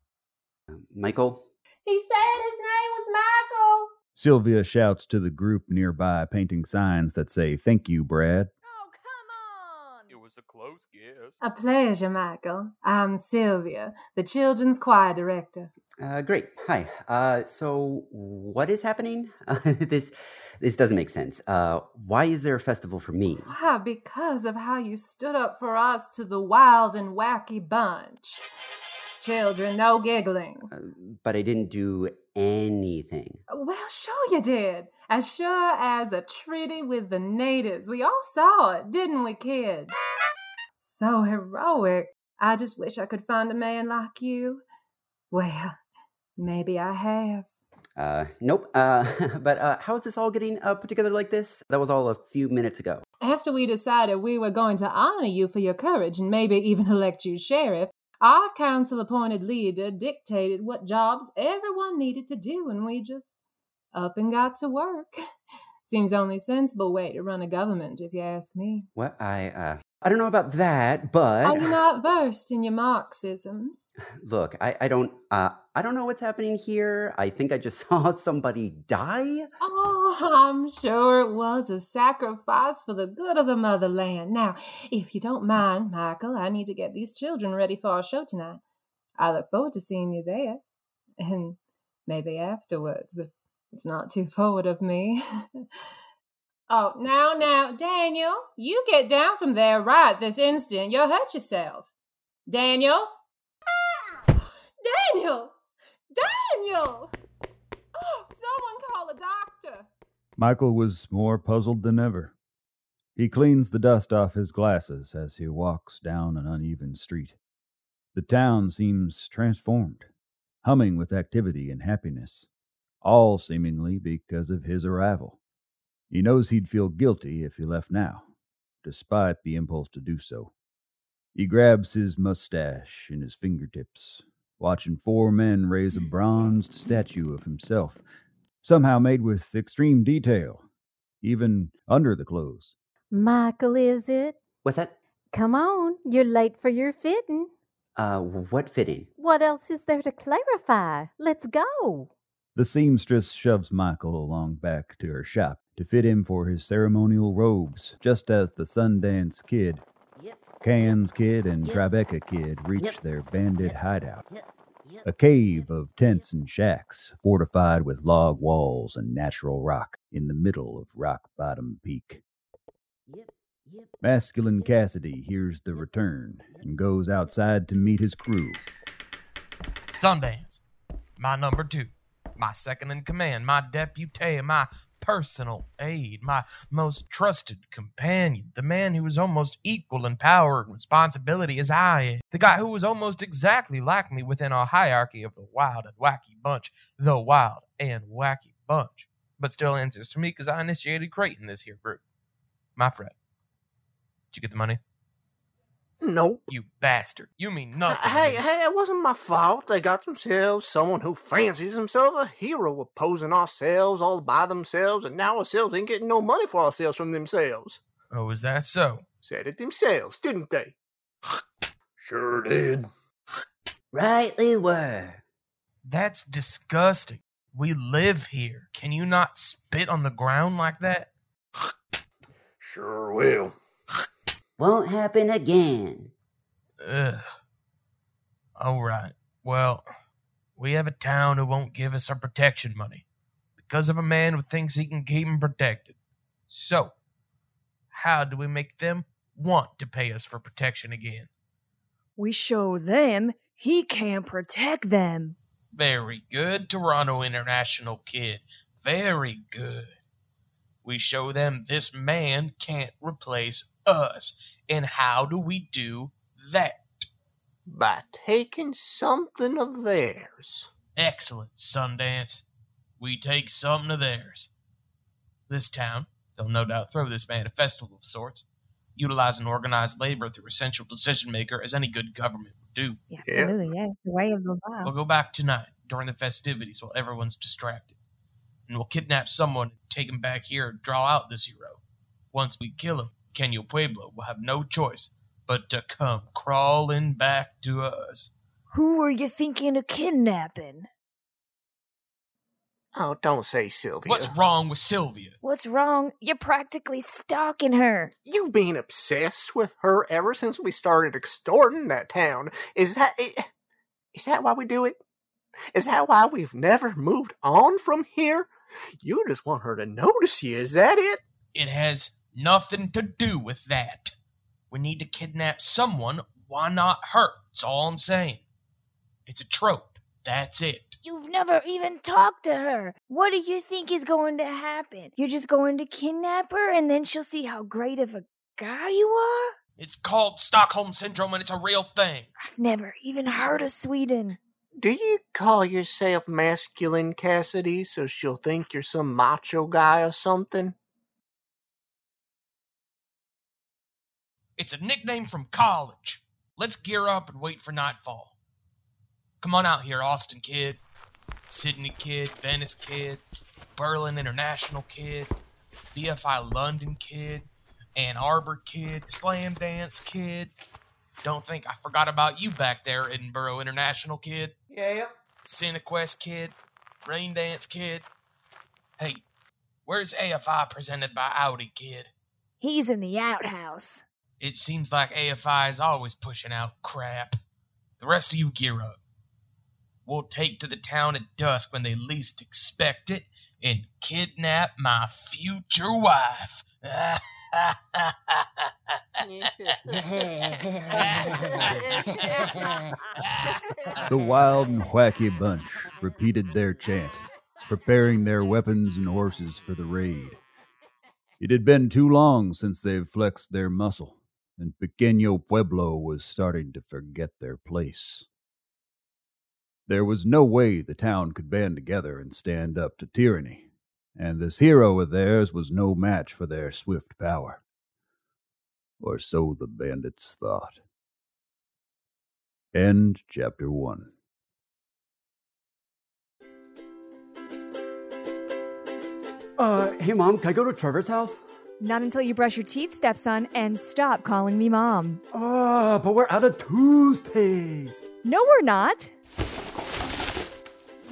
Michael? 0.95 1.45
He 1.85 1.99
said 1.99 2.43
his 2.45 2.59
name 2.59 2.91
was 2.97 3.07
Michael. 3.13 3.89
Sylvia 4.15 4.65
shouts 4.65 5.05
to 5.07 5.21
the 5.21 5.31
group 5.31 5.65
nearby, 5.69 6.25
painting 6.31 6.65
signs 6.65 7.13
that 7.15 7.29
say, 7.29 7.57
Thank 7.57 7.89
you, 7.89 8.05
Brad. 8.05 8.49
Oh, 8.65 8.91
come 8.93 10.01
on! 10.01 10.05
It 10.11 10.21
was 10.21 10.39
a 10.39 10.43
close 10.43 10.87
guess. 10.93 11.37
A 11.43 11.51
pleasure, 11.51 12.09
Michael. 12.09 12.71
I'm 12.83 13.19
Sylvia, 13.19 13.93
the 14.17 14.23
children's 14.23 14.79
choir 14.79 15.13
director. 15.13 15.73
Uh, 16.01 16.23
great. 16.23 16.47
Hi. 16.67 16.89
Uh, 17.07 17.45
so 17.45 18.05
what 18.11 18.71
is 18.71 18.83
happening? 18.83 19.31
Uh, 19.47 19.59
this 19.65 20.15
this 20.61 20.77
doesn't 20.77 20.97
make 20.97 21.11
sense. 21.11 21.41
Uh, 21.47 21.81
why 22.07 22.25
is 22.25 22.43
there 22.43 22.55
a 22.55 22.61
festival 22.61 23.01
for 23.01 23.13
me? 23.13 23.37
Why, 23.61 23.79
because 23.79 24.45
of 24.45 24.55
how 24.55 24.79
you 24.79 24.97
stood 24.97 25.35
up 25.35 25.59
for 25.59 25.77
us 25.77 26.09
to 26.11 26.25
the 26.25 26.41
wild 26.41 26.95
and 26.95 27.17
wacky 27.17 27.67
bunch. 27.67 28.41
Children, 29.21 29.77
no 29.77 29.99
giggling. 29.99 30.61
Uh, 30.73 30.79
but 31.23 31.37
I 31.37 31.43
didn't 31.43 31.69
do 31.71 32.09
anything. 32.35 33.39
Well, 33.53 33.89
sure 33.91 34.33
you 34.33 34.41
did. 34.41 34.87
As 35.11 35.35
sure 35.35 35.77
as 35.79 36.13
a 36.13 36.23
treaty 36.23 36.83
with 36.83 37.11
the 37.11 37.19
natives. 37.19 37.89
We 37.89 38.03
all 38.03 38.23
saw 38.23 38.73
it, 38.73 38.91
didn't 38.91 39.25
we, 39.25 39.35
kids? 39.35 39.93
So 40.97 41.23
heroic. 41.23 42.07
I 42.41 42.57
just 42.57 42.79
wish 42.79 42.99
I 42.99 43.07
could 43.07 43.25
find 43.25 43.51
a 43.51 43.55
man 43.55 43.89
like 43.89 44.23
you. 44.23 44.63
Well, 45.31 45.77
maybe 46.37 46.79
I 46.79 46.93
have. 46.93 47.45
Uh, 47.97 48.25
nope. 48.41 48.71
Uh, 48.75 49.05
but 49.41 49.59
uh, 49.59 49.79
how 49.81 49.97
is 49.97 50.05
this 50.05 50.17
all 50.17 50.31
getting 50.31 50.61
uh, 50.63 50.75
put 50.75 50.89
together 50.89 51.11
like 51.11 51.31
this? 51.31 51.63
That 51.69 51.81
was 51.81 51.91
all 51.91 52.09
a 52.09 52.15
few 52.15 52.49
minutes 52.49 52.81
ago. 52.81 53.03
After 53.21 53.53
we 53.53 53.67
decided 53.67 54.17
we 54.17 54.39
were 54.39 54.51
going 54.51 54.77
to 54.79 54.91
honor 54.91 55.27
you 55.27 55.49
for 55.49 55.59
your 55.59 55.75
courage 55.75 56.19
and 56.19 56.31
maybe 56.31 56.57
even 56.57 56.87
elect 56.91 57.25
you 57.25 57.39
sheriff, 57.39 57.91
our 58.21 58.51
council 58.57 59.01
appointed 59.01 59.43
leader 59.43 59.91
dictated 59.91 60.61
what 60.63 60.87
jobs 60.87 61.33
everyone 61.37 61.99
needed 61.99 62.29
to 62.29 62.37
do, 62.37 62.69
and 62.71 62.85
we 62.85 63.03
just 63.03 63.41
up 63.93 64.17
and 64.17 64.33
got 64.33 64.55
to 64.57 64.69
work. 64.69 65.13
Seems 65.85 66.13
only 66.13 66.39
sensible 66.39 66.93
way 66.93 67.13
to 67.13 67.23
run 67.23 67.43
a 67.43 67.47
government, 67.49 68.01
if 68.01 68.13
you 68.13 68.21
ask 68.21 68.53
me. 68.55 68.85
What 68.95 69.21
I 69.21 69.49
uh, 69.49 69.79
I 70.05 70.09
don't 70.09 70.19
know 70.19 70.27
about 70.27 70.53
that, 70.53 71.13
but 71.13 71.47
Are 71.47 71.57
you 71.57 71.69
not 71.69 72.03
versed 72.03 72.51
in 72.51 72.65
your 72.65 72.73
Marxisms? 72.73 73.93
look, 74.23 74.57
I, 74.61 74.77
I 74.81 74.89
don't 74.89 75.13
uh, 75.31 75.51
I 75.75 75.83
don't 75.83 75.95
know 75.95 76.05
what's 76.05 76.21
happening 76.21 76.57
here. 76.57 77.15
I 77.17 77.31
think 77.31 77.53
I 77.53 77.59
just 77.59 77.87
saw 77.89 78.13
somebody 78.13 78.71
die. 78.71 79.47
Oh, 79.61 80.33
I'm 80.35 80.69
sure 80.69 81.21
it 81.21 81.33
was 81.33 81.71
a 81.71 81.81
sacrifice 81.81 82.83
for 82.83 82.95
the 82.95 83.07
good 83.07 83.39
of 83.39 83.47
the 83.47 83.57
motherland. 83.57 84.33
Now, 84.33 84.57
if 84.91 85.15
you 85.15 85.21
don't 85.21 85.47
mind, 85.47 85.93
Michael, 85.93 86.37
I 86.37 86.49
need 86.49 86.67
to 86.67 86.75
get 86.75 86.93
these 86.93 87.17
children 87.17 87.55
ready 87.55 87.77
for 87.77 87.91
our 87.91 88.03
show 88.03 88.25
tonight. 88.27 88.59
I 89.19 89.31
look 89.33 89.51
forward 89.51 89.73
to 89.75 89.81
seeing 89.81 90.13
you 90.13 90.25
there. 90.25 90.57
And 91.19 91.57
maybe 92.07 92.39
afterwards, 92.39 93.19
if 93.19 93.29
it's 93.73 93.87
not 93.87 94.11
too 94.11 94.27
forward 94.27 94.67
of 94.67 94.83
me. 94.83 95.23
oh, 96.71 96.93
now, 96.99 97.35
now, 97.39 97.73
Daniel, 97.73 98.35
you 98.57 98.85
get 98.89 99.09
down 99.09 99.37
from 99.37 99.55
there 99.55 99.81
right 99.81 100.19
this 100.19 100.39
instant. 100.39 100.91
You'll 100.93 101.09
hurt 101.09 101.35
yourself. 101.35 101.93
Daniel? 102.49 103.07
Daniel! 104.27 105.53
Daniel! 106.15 107.11
Oh, 108.05 108.27
someone 108.29 108.81
call 108.93 109.09
a 109.11 109.15
doctor. 109.15 109.87
Michael 110.37 110.75
was 110.75 111.09
more 111.11 111.39
puzzled 111.39 111.83
than 111.83 111.99
ever. 111.99 112.35
He 113.15 113.29
cleans 113.29 113.71
the 113.71 113.79
dust 113.79 114.13
off 114.13 114.35
his 114.35 114.53
glasses 114.53 115.15
as 115.15 115.37
he 115.37 115.47
walks 115.47 116.01
down 116.01 116.37
an 116.37 116.47
uneven 116.47 116.95
street. 116.95 117.35
The 118.15 118.23
town 118.23 118.71
seems 118.71 119.29
transformed, 119.29 120.05
humming 120.65 120.97
with 120.97 121.13
activity 121.13 121.71
and 121.71 121.83
happiness, 121.83 122.49
all 123.03 123.39
seemingly 123.39 123.99
because 123.99 124.51
of 124.51 124.65
his 124.65 124.85
arrival. 124.85 125.41
He 126.13 126.21
knows 126.21 126.51
he'd 126.51 126.69
feel 126.69 126.91
guilty 126.91 127.43
if 127.43 127.57
he 127.57 127.65
left 127.65 127.91
now, 127.91 128.25
despite 128.85 129.37
the 129.43 129.55
impulse 129.57 129.89
to 129.95 130.01
do 130.01 130.19
so. 130.19 130.53
He 131.35 131.47
grabs 131.47 131.95
his 131.95 132.19
mustache 132.19 133.09
in 133.11 133.23
his 133.23 133.35
fingertips, 133.35 134.21
watching 134.59 134.99
four 134.99 135.33
men 135.33 135.71
raise 135.71 135.97
a 135.97 136.03
bronzed 136.03 136.75
statue 136.75 137.33
of 137.33 137.45
himself, 137.45 137.97
somehow 138.61 138.99
made 138.99 139.23
with 139.23 139.55
extreme 139.55 140.05
detail, 140.05 140.61
even 141.23 141.71
under 141.89 142.15
the 142.15 142.27
clothes. 142.27 142.77
Michael, 143.11 143.75
is 143.75 144.11
it? 144.11 144.35
What's 144.65 144.77
that? 144.77 144.99
Come 145.33 145.55
on, 145.55 145.97
you're 146.05 146.25
late 146.25 146.59
for 146.59 146.69
your 146.69 146.93
fitting. 146.93 147.47
Uh, 147.97 148.21
what 148.21 148.69
fitting? 148.69 149.07
What 149.17 149.41
else 149.41 149.71
is 149.71 149.85
there 149.85 150.03
to 150.03 150.13
clarify? 150.13 151.07
Let's 151.19 151.47
go. 151.47 152.11
The 152.55 152.67
seamstress 152.67 153.33
shoves 153.33 153.73
Michael 153.73 154.15
along 154.15 154.57
back 154.57 154.99
to 154.99 155.07
her 155.07 155.25
shop 155.25 155.61
to 155.77 155.85
fit 155.85 156.05
him 156.05 156.25
for 156.25 156.47
his 156.47 156.65
ceremonial 156.65 157.35
robes, 157.35 157.97
just 158.01 158.31
as 158.31 158.53
the 158.53 158.65
Sundance 158.65 159.45
Kid, 159.47 159.81
Cannes 160.63 161.11
Kid, 161.13 161.47
and 161.47 161.65
Tribeca 161.65 162.25
Kid 162.27 162.59
reach 162.69 163.01
their 163.01 163.23
bandit 163.23 163.73
hideout. 163.73 164.27
A 165.07 165.13
cave 165.13 165.71
of 165.71 165.97
tents 165.97 166.33
and 166.33 166.49
shacks, 166.49 167.15
fortified 167.23 167.83
with 167.83 168.05
log 168.05 168.41
walls 168.41 168.95
and 168.95 169.15
natural 169.15 169.63
rock 169.63 169.97
in 170.13 170.29
the 170.29 170.35
middle 170.35 170.79
of 170.79 170.89
Rock 170.95 171.23
Bottom 171.37 171.81
Peak. 171.83 172.23
Masculine 174.03 174.63
Cassidy 174.63 175.25
hears 175.27 175.63
the 175.63 175.75
return 175.75 176.39
and 176.61 176.77
goes 176.77 177.09
outside 177.09 177.69
to 177.69 177.75
meet 177.75 178.01
his 178.01 178.15
crew. 178.15 178.53
Sundance, 179.95 180.61
my 181.19 181.37
number 181.37 181.65
two, 181.65 181.87
my 182.37 182.53
second 182.53 182.91
in 182.91 183.03
command, 183.03 183.47
my 183.47 183.63
deputy, 183.73 184.41
my 184.43 184.67
personal 185.03 185.67
aide, 185.79 186.23
my 186.23 186.45
most 186.71 187.11
trusted 187.11 187.71
companion, 187.71 188.53
the 188.55 188.63
man 188.63 188.95
who 188.95 189.03
was 189.03 189.19
almost 189.19 189.59
equal 189.63 190.07
in 190.07 190.17
power 190.17 190.63
and 190.63 190.73
responsibility 190.73 191.59
as 191.59 191.71
I 191.71 192.21
the 192.31 192.39
guy 192.39 192.57
who 192.57 192.69
was 192.69 192.85
almost 192.85 193.23
exactly 193.23 193.83
like 193.83 194.11
me 194.11 194.23
within 194.23 194.53
our 194.53 194.65
hierarchy 194.65 195.23
of 195.23 195.35
the 195.35 195.47
wild 195.53 195.85
and 195.85 195.95
wacky 196.01 196.41
bunch, 196.43 196.73
the 196.99 197.19
wild 197.19 197.65
and 197.79 198.05
wacky 198.05 198.55
bunch, 198.67 199.09
but 199.39 199.53
still 199.53 199.77
answers 199.77 200.09
to 200.11 200.19
me 200.19 200.31
because 200.31 200.49
I 200.49 200.61
initiated 200.63 201.11
creating 201.11 201.47
this 201.47 201.63
here 201.63 201.79
group. 201.83 202.01
My 202.75 202.89
friend. 202.89 203.13
Did 204.31 204.39
you 204.39 204.41
get 204.41 204.51
the 204.51 204.57
money? 204.57 204.79
Nope. 206.05 206.43
You 206.51 206.65
bastard. 206.81 207.29
You 207.39 207.53
mean 207.53 207.79
nothing. 207.79 207.99
to 208.03 208.09
Hey, 208.09 208.35
hey, 208.35 208.65
it 208.65 208.75
wasn't 208.75 209.03
my 209.03 209.13
fault. 209.13 209.69
They 209.69 209.81
got 209.81 210.05
themselves 210.05 210.67
someone 210.67 211.01
who 211.01 211.15
fancies 211.15 211.77
himself 211.77 212.15
a 212.17 212.27
hero 212.27 212.81
opposing 212.81 213.33
ourselves 213.33 214.03
all 214.03 214.21
by 214.21 214.47
themselves, 214.47 215.05
and 215.05 215.17
now 215.17 215.39
ourselves 215.39 215.75
ain't 215.75 215.87
getting 215.87 216.09
no 216.09 216.21
money 216.21 216.47
for 216.47 216.63
ourselves 216.63 216.97
from 216.97 217.13
themselves. 217.13 217.81
Oh, 218.11 218.31
is 218.31 218.43
that 218.43 218.65
so? 218.65 219.01
Said 219.21 219.47
it 219.47 219.59
themselves, 219.59 220.19
didn't 220.19 220.51
they? 220.51 220.75
Sure 222.05 222.43
did. 222.43 222.85
Rightly 223.93 224.49
they 224.49 224.57
were. 224.57 225.23
That's 225.89 226.25
disgusting. 226.25 227.21
We 227.57 227.75
live 227.75 228.27
here. 228.27 228.69
Can 228.75 228.91
you 228.91 229.07
not 229.07 229.39
spit 229.39 229.89
on 229.89 230.03
the 230.03 230.11
ground 230.11 230.59
like 230.59 230.81
that? 230.81 231.13
Sure 232.59 233.13
will. 233.13 233.53
Won't 234.63 234.91
happen 234.91 235.29
again. 235.29 236.13
Ugh. 236.87 237.19
All 238.55 238.81
right. 238.81 239.11
Well, 239.43 239.83
we 240.57 240.75
have 240.75 240.87
a 240.87 240.93
town 240.93 241.39
who 241.39 241.47
won't 241.47 241.73
give 241.73 241.95
us 241.95 242.09
our 242.09 242.15
protection 242.15 242.73
money 242.77 243.05
because 243.57 243.89
of 243.89 243.99
a 243.99 244.05
man 244.05 244.35
who 244.35 244.43
thinks 244.43 244.77
he 244.77 244.87
can 244.87 245.05
keep 245.05 245.27
'em 245.27 245.41
protected. 245.41 245.97
So, 246.47 246.93
how 247.89 248.23
do 248.23 248.37
we 248.37 248.47
make 248.47 248.79
them 248.79 249.05
want 249.35 249.81
to 249.81 249.87
pay 249.89 250.13
us 250.13 250.25
for 250.25 250.39
protection 250.39 250.93
again? 250.93 251.29
We 252.15 252.31
show 252.31 252.79
them 252.79 253.33
he 253.57 253.83
can 253.83 254.23
protect 254.23 254.91
them. 254.91 255.35
Very 255.73 256.23
good, 256.31 256.71
Toronto 256.71 257.23
International 257.23 257.97
Kid. 257.97 258.43
Very 258.81 259.43
good. 259.51 259.89
We 260.85 260.99
show 260.99 261.33
them 261.33 261.65
this 261.69 261.93
man 261.93 262.55
can't 262.61 262.93
replace 263.01 263.73
us. 263.87 264.37
And 264.69 264.87
how 264.87 265.27
do 265.27 265.39
we 265.39 265.69
do 265.73 266.11
that? 266.51 266.81
By 267.67 268.03
taking 268.13 268.75
something 268.75 269.59
of 269.59 269.85
theirs. 269.85 270.71
Excellent, 270.97 271.55
Sundance. 271.55 272.43
We 272.99 273.19
take 273.19 273.49
something 273.49 273.91
of 273.91 274.01
theirs. 274.01 274.49
This 275.49 275.69
town, 275.69 276.07
they'll 276.37 276.49
no 276.49 276.65
doubt 276.65 276.93
throw 276.93 277.09
this 277.09 277.29
man 277.29 277.47
a 277.47 277.51
festival 277.51 277.97
of 277.97 278.05
sorts, 278.05 278.45
utilizing 278.97 279.47
organized 279.47 280.01
labor 280.01 280.29
through 280.29 280.47
a 280.47 280.51
central 280.51 280.87
decision 280.89 281.31
maker 281.31 281.63
as 281.63 281.75
any 281.75 281.89
good 281.89 282.15
government 282.15 282.55
would 282.61 282.75
do. 282.75 282.97
Absolutely, 283.29 283.77
yes. 283.77 283.97
The 284.05 284.11
way 284.11 284.33
of 284.33 284.45
the 284.45 284.59
law. 284.69 284.83
We'll 284.85 284.95
go 284.95 285.05
back 285.05 285.33
tonight 285.33 285.69
during 285.89 286.07
the 286.07 286.15
festivities 286.15 286.83
while 286.83 286.93
everyone's 286.97 287.37
distracted. 287.37 287.97
And 288.69 288.77
we'll 288.77 288.87
kidnap 288.87 289.29
someone 289.29 289.69
and 289.69 289.91
take 289.91 290.09
him 290.09 290.21
back 290.21 290.47
here 290.47 290.69
and 290.69 290.83
draw 290.83 291.07
out 291.07 291.29
this 291.29 291.45
hero. 291.45 291.81
Once 292.33 292.57
we 292.61 292.73
kill 292.77 293.01
him, 293.01 293.11
Pequeño 293.33 293.69
Pueblo 293.69 294.13
will 294.15 294.25
have 294.25 294.39
no 294.41 294.63
choice 294.63 295.15
but 295.47 295.69
to 295.71 295.83
come 295.89 296.23
crawling 296.35 297.15
back 297.15 297.61
to 297.63 297.83
us. 297.83 298.31
Who 298.75 298.99
were 298.99 299.11
you 299.11 299.29
thinking 299.29 299.77
of 299.77 299.87
kidnapping? 299.87 300.85
Oh, 302.95 303.17
don't 303.23 303.45
say 303.45 303.69
Sylvia. 303.69 304.11
What's 304.11 304.37
wrong 304.37 304.69
with 304.69 304.79
Sylvia? 304.79 305.31
What's 305.41 305.67
wrong? 305.67 306.13
You're 306.21 306.37
practically 306.37 307.01
stalking 307.01 307.73
her. 307.73 308.11
You've 308.25 308.53
been 308.53 308.77
obsessed 308.77 309.55
with 309.57 309.75
her 309.81 310.07
ever 310.11 310.35
since 310.35 310.61
we 310.61 310.71
started 310.71 311.17
extorting 311.17 311.89
that 311.89 312.11
town. 312.11 312.51
Is 312.77 312.95
that 312.97 313.15
is 314.15 314.25
that 314.27 314.43
why 314.43 314.53
we 314.53 314.67
do 314.67 314.85
it? 314.85 314.95
Is 315.75 315.87
that 315.87 316.09
why 316.09 316.27
we've 316.27 316.55
never 316.55 316.95
moved 316.95 317.35
on 317.43 317.79
from 317.79 318.05
here? 318.15 318.47
You 319.01 319.25
just 319.27 319.47
want 319.47 319.63
her 319.63 319.77
to 319.77 319.87
notice 319.87 320.43
you, 320.43 320.57
is 320.57 320.73
that 320.75 320.99
it? 320.99 321.21
It 321.55 321.69
has 321.69 322.11
nothing 322.35 322.91
to 322.91 323.03
do 323.03 323.39
with 323.39 323.65
that. 323.67 324.11
We 324.71 324.79
need 324.79 324.99
to 325.01 325.05
kidnap 325.05 325.61
someone. 325.61 326.23
Why 326.49 326.69
not 326.69 327.01
her? 327.13 327.31
That's 327.51 327.65
all 327.65 327.89
I'm 327.89 327.99
saying. 327.99 328.39
It's 329.27 329.41
a 329.41 329.49
trope. 329.49 329.99
That's 330.25 330.63
it. 330.63 330.97
You've 331.03 331.31
never 331.31 331.63
even 331.67 331.99
talked 331.99 332.45
to 332.45 332.55
her. 332.55 332.95
What 333.09 333.31
do 333.31 333.39
you 333.39 333.61
think 333.61 333.91
is 333.91 334.05
going 334.05 334.39
to 334.39 334.47
happen? 334.47 335.11
You're 335.17 335.29
just 335.29 335.49
going 335.49 335.79
to 335.79 335.87
kidnap 335.87 336.53
her 336.53 336.73
and 336.73 336.91
then 336.91 337.05
she'll 337.05 337.25
see 337.25 337.45
how 337.45 337.65
great 337.65 337.99
of 337.99 338.15
a 338.15 338.25
guy 338.57 338.89
you 338.89 339.07
are? 339.09 339.55
It's 339.77 339.97
called 339.97 340.39
Stockholm 340.39 340.93
Syndrome 340.93 341.35
and 341.35 341.41
it's 341.41 341.51
a 341.51 341.57
real 341.57 341.83
thing. 341.83 342.25
I've 342.47 342.59
never 342.59 342.95
even 343.03 343.27
heard 343.27 343.63
of 343.63 343.73
Sweden. 343.73 344.39
Do 344.79 344.91
you 344.91 345.19
call 345.35 345.65
yourself 345.65 346.29
masculine, 346.29 347.15
Cassidy, 347.15 347.85
so 347.85 348.07
she'll 348.07 348.37
think 348.37 348.73
you're 348.73 348.83
some 348.83 349.15
macho 349.15 349.67
guy 349.67 350.03
or 350.03 350.13
something? 350.13 350.75
It's 354.57 354.73
a 354.73 354.85
nickname 354.85 355.27
from 355.27 355.47
college. 355.51 356.23
Let's 356.59 356.77
gear 356.77 357.09
up 357.09 357.31
and 357.31 357.41
wait 357.41 357.61
for 357.61 357.73
nightfall. 357.73 358.37
Come 359.41 359.55
on 359.55 359.67
out 359.67 359.83
here, 359.83 360.03
Austin 360.03 360.41
Kid, 360.41 360.77
Sydney 361.51 361.95
Kid, 361.99 362.29
Venice 362.29 362.75
Kid, 362.75 363.19
Berlin 363.77 364.19
International 364.19 364.85
Kid, 364.89 365.27
BFI 365.97 366.53
London 366.55 366.97
Kid, 367.01 367.43
Ann 367.97 368.17
Arbor 368.17 368.63
Kid, 368.65 369.05
Slamdance 369.13 370.05
Kid. 370.05 370.51
Don't 371.25 371.45
think 371.47 371.67
I 371.67 371.75
forgot 371.83 372.09
about 372.09 372.41
you 372.41 372.51
back 372.51 372.85
there, 372.85 373.11
Edinburgh 373.11 373.61
International 373.61 374.17
Kid. 374.17 374.53
Yeah. 374.71 375.07
Cinequest 375.45 376.21
Kid, 376.21 376.51
Raindance 377.07 377.69
Kid. 377.69 378.03
Hey, 378.99 379.17
where's 379.85 380.15
AFI 380.15 380.71
presented 380.71 381.15
by 381.15 381.33
Audi 381.35 381.73
Kid? 381.75 382.07
He's 382.59 382.89
in 382.89 383.01
the 383.01 383.19
outhouse. 383.19 384.05
It 384.43 384.57
seems 384.57 384.91
like 384.91 385.15
AFI 385.15 385.71
is 385.71 385.79
always 385.79 386.17
pushing 386.17 386.51
out 386.53 386.83
crap. 386.83 387.37
The 388.01 388.09
rest 388.09 388.33
of 388.33 388.41
you 388.41 388.51
gear 388.51 388.81
up. 388.81 388.97
We'll 390.05 390.25
take 390.25 390.59
to 390.59 390.67
the 390.67 390.75
town 390.75 391.15
at 391.15 391.37
dusk 391.37 391.73
when 391.73 391.85
they 391.85 391.95
least 391.95 392.43
expect 392.43 393.09
it 393.09 393.23
and 393.63 393.87
kidnap 394.01 394.73
my 394.81 395.07
future 395.07 395.97
wife. 395.97 396.65
The 396.83 397.21
wild 404.13 404.67
and 404.67 404.83
wacky 404.83 405.39
bunch 405.39 405.71
repeated 406.01 406.51
their 406.51 406.75
chant, 406.75 407.13
preparing 407.69 408.25
their 408.25 408.43
weapons 408.43 408.97
and 408.97 409.07
horses 409.07 409.61
for 409.61 409.75
the 409.75 409.85
raid. 409.85 410.31
It 411.41 411.53
had 411.53 411.65
been 411.65 411.89
too 411.89 412.09
long 412.09 412.53
since 412.55 412.83
they've 412.83 413.09
flexed 413.09 413.53
their 413.53 413.71
muscle, 413.71 414.17
and 414.59 414.75
Pequeño 414.83 415.43
Pueblo 415.47 415.97
was 415.97 416.25
starting 416.25 416.73
to 416.73 416.81
forget 416.81 417.31
their 417.41 417.57
place. 417.57 418.27
There 419.89 420.05
was 420.05 420.25
no 420.25 420.45
way 420.45 420.81
the 420.81 420.95
town 420.95 421.33
could 421.33 421.51
band 421.51 421.77
together 421.77 422.19
and 422.19 422.35
stand 422.35 422.79
up 422.79 422.99
to 422.99 423.07
tyranny, 423.07 423.67
and 424.17 424.41
this 424.41 424.59
hero 424.59 425.01
of 425.01 425.11
theirs 425.11 425.53
was 425.53 425.71
no 425.71 425.95
match 425.95 426.33
for 426.33 426.47
their 426.47 426.71
swift 426.71 427.19
power. 427.19 427.63
Or 429.01 429.19
so 429.19 429.57
the 429.59 429.67
bandits 429.67 430.37
thought. 430.39 430.79
End 432.75 433.23
chapter 433.29 433.71
1. 433.71 434.13
Uh, 439.59 439.93
hey, 440.01 440.13
Mom, 440.13 440.39
can 440.39 440.49
I 440.49 440.53
go 440.53 440.65
to 440.65 440.73
Trevor's 440.73 441.09
house? 441.09 441.37
Not 441.83 442.03
until 442.03 442.23
you 442.23 442.33
brush 442.33 442.57
your 442.57 442.65
teeth, 442.65 442.95
stepson, 442.95 443.49
and 443.57 443.77
stop 443.77 444.23
calling 444.23 444.57
me 444.57 444.69
mom. 444.69 445.21
Uh, 445.35 445.99
but 445.99 446.15
we're 446.15 446.29
out 446.31 446.45
of 446.45 446.57
toothpaste. 446.57 447.93
No, 448.23 448.39
we're 448.47 448.63
not. 448.63 449.11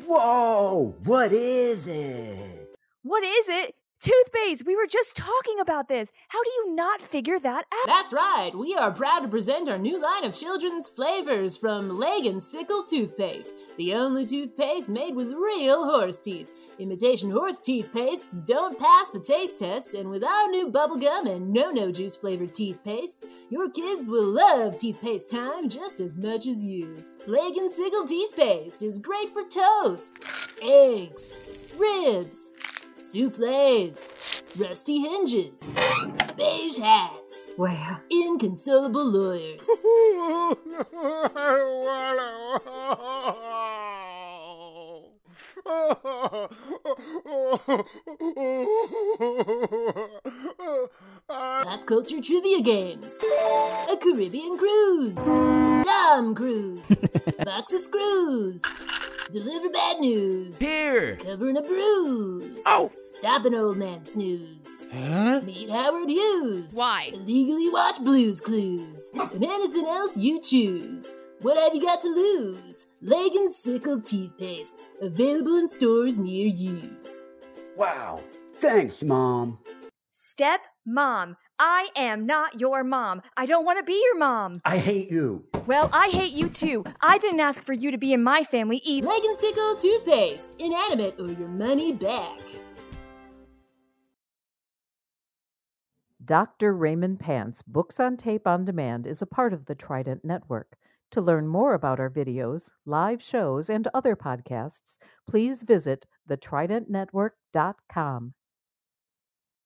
Whoa, 0.06 0.94
what 1.02 1.32
is 1.32 1.88
it? 1.88 2.76
What 3.02 3.24
is 3.24 3.48
it? 3.48 3.74
Toothpaste! 3.98 4.64
We 4.64 4.76
were 4.76 4.86
just 4.86 5.16
talking 5.16 5.58
about 5.58 5.88
this. 5.88 6.12
How 6.28 6.42
do 6.42 6.50
you 6.50 6.74
not 6.76 7.02
figure 7.02 7.40
that 7.40 7.64
out? 7.64 7.86
That's 7.86 8.12
right. 8.12 8.52
We 8.56 8.74
are 8.76 8.92
proud 8.92 9.20
to 9.20 9.28
present 9.28 9.68
our 9.68 9.76
new 9.76 10.00
line 10.00 10.24
of 10.24 10.34
children's 10.34 10.88
flavors 10.88 11.56
from 11.56 11.96
Leg 11.96 12.26
and 12.26 12.42
Sickle 12.42 12.84
Toothpaste, 12.84 13.56
the 13.76 13.94
only 13.94 14.24
toothpaste 14.24 14.88
made 14.88 15.16
with 15.16 15.32
real 15.32 15.84
horse 15.84 16.20
teeth. 16.20 16.50
Imitation 16.80 17.30
horse 17.30 17.58
teeth 17.58 17.92
pastes 17.92 18.40
don't 18.40 18.78
pass 18.78 19.10
the 19.10 19.20
taste 19.20 19.58
test, 19.58 19.92
and 19.92 20.08
with 20.08 20.24
our 20.24 20.48
new 20.48 20.72
bubblegum 20.72 21.30
and 21.30 21.52
no 21.52 21.68
no 21.68 21.92
juice 21.92 22.16
flavored 22.16 22.54
teeth 22.54 22.80
pastes, 22.82 23.26
your 23.50 23.68
kids 23.68 24.08
will 24.08 24.24
love 24.24 24.78
toothpaste 24.78 25.30
time 25.30 25.68
just 25.68 26.00
as 26.00 26.16
much 26.16 26.46
as 26.46 26.64
you. 26.64 26.96
Leg 27.26 27.54
and 27.58 27.70
Sickle 27.70 28.06
Toothpaste 28.06 28.82
is 28.82 28.98
great 28.98 29.28
for 29.28 29.42
toast, 29.42 30.24
eggs, 30.62 31.76
ribs, 31.78 32.56
souffles, 32.96 34.56
rusty 34.58 35.00
hinges, 35.00 35.76
beige 36.38 36.78
hats, 36.78 37.52
well, 37.58 38.00
inconsolable 38.10 39.04
lawyers. 39.04 39.68
Pop 51.28 51.86
culture 51.86 52.20
trivia 52.20 52.60
games. 52.62 53.22
A 53.90 53.96
Caribbean 53.96 54.56
cruise. 54.56 55.16
Tom 55.16 56.34
Cruise. 56.34 56.96
Box 57.44 57.72
of 57.74 57.80
screws. 57.80 58.62
To 58.62 59.32
deliver 59.32 59.68
bad 59.70 60.00
news. 60.00 60.58
Here. 60.58 61.16
Covering 61.16 61.56
a 61.56 61.62
bruise. 61.62 62.62
Oh. 62.66 62.90
Stop 62.94 63.44
an 63.44 63.54
old 63.54 63.76
man 63.76 64.04
snooze. 64.04 64.86
Huh? 64.92 65.40
Meet 65.44 65.70
Howard 65.70 66.08
Hughes. 66.08 66.74
Why? 66.74 67.10
Illegally 67.12 67.68
watch 67.70 68.00
Blues 68.00 68.40
Clues. 68.40 69.10
and 69.14 69.44
anything 69.44 69.86
else 69.86 70.16
you 70.16 70.40
choose. 70.40 71.14
What 71.42 71.58
have 71.58 71.74
you 71.74 71.80
got 71.80 72.02
to 72.02 72.08
lose? 72.08 72.88
Leg 73.00 73.32
and 73.32 73.50
Sickle 73.50 73.98
Toothpastes. 74.02 74.90
Available 75.00 75.56
in 75.56 75.66
stores 75.68 76.18
near 76.18 76.46
you. 76.46 76.82
Wow. 77.78 78.20
Thanks, 78.58 79.02
Mom. 79.02 79.58
Step 80.10 80.60
mom. 80.84 81.36
I 81.58 81.88
am 81.96 82.26
not 82.26 82.60
your 82.60 82.84
mom. 82.84 83.22
I 83.38 83.46
don't 83.46 83.64
want 83.64 83.78
to 83.78 83.84
be 83.84 83.98
your 84.04 84.18
mom. 84.18 84.60
I 84.66 84.76
hate 84.76 85.10
you. 85.10 85.46
Well, 85.66 85.88
I 85.94 86.08
hate 86.08 86.32
you 86.32 86.50
too. 86.50 86.84
I 87.00 87.16
didn't 87.16 87.40
ask 87.40 87.62
for 87.62 87.72
you 87.72 87.90
to 87.90 87.98
be 87.98 88.12
in 88.12 88.22
my 88.22 88.44
family 88.44 88.82
either. 88.84 89.08
Leg 89.08 89.24
and 89.24 89.36
Sickle 89.38 89.76
Toothpaste. 89.76 90.56
Inanimate 90.58 91.18
or 91.18 91.28
your 91.28 91.48
money 91.48 91.94
back. 91.94 92.38
Dr. 96.22 96.74
Raymond 96.74 97.18
Pants 97.18 97.62
Books 97.62 97.98
on 97.98 98.18
Tape 98.18 98.46
on 98.46 98.66
Demand 98.66 99.06
is 99.06 99.22
a 99.22 99.26
part 99.26 99.54
of 99.54 99.64
the 99.64 99.74
Trident 99.74 100.22
Network. 100.22 100.76
To 101.10 101.20
learn 101.20 101.48
more 101.48 101.74
about 101.74 101.98
our 101.98 102.08
videos, 102.08 102.70
live 102.86 103.20
shows, 103.20 103.68
and 103.68 103.88
other 103.92 104.14
podcasts, 104.14 104.96
please 105.28 105.64
visit 105.64 106.06
thetridentnetwork.com. 106.28 108.34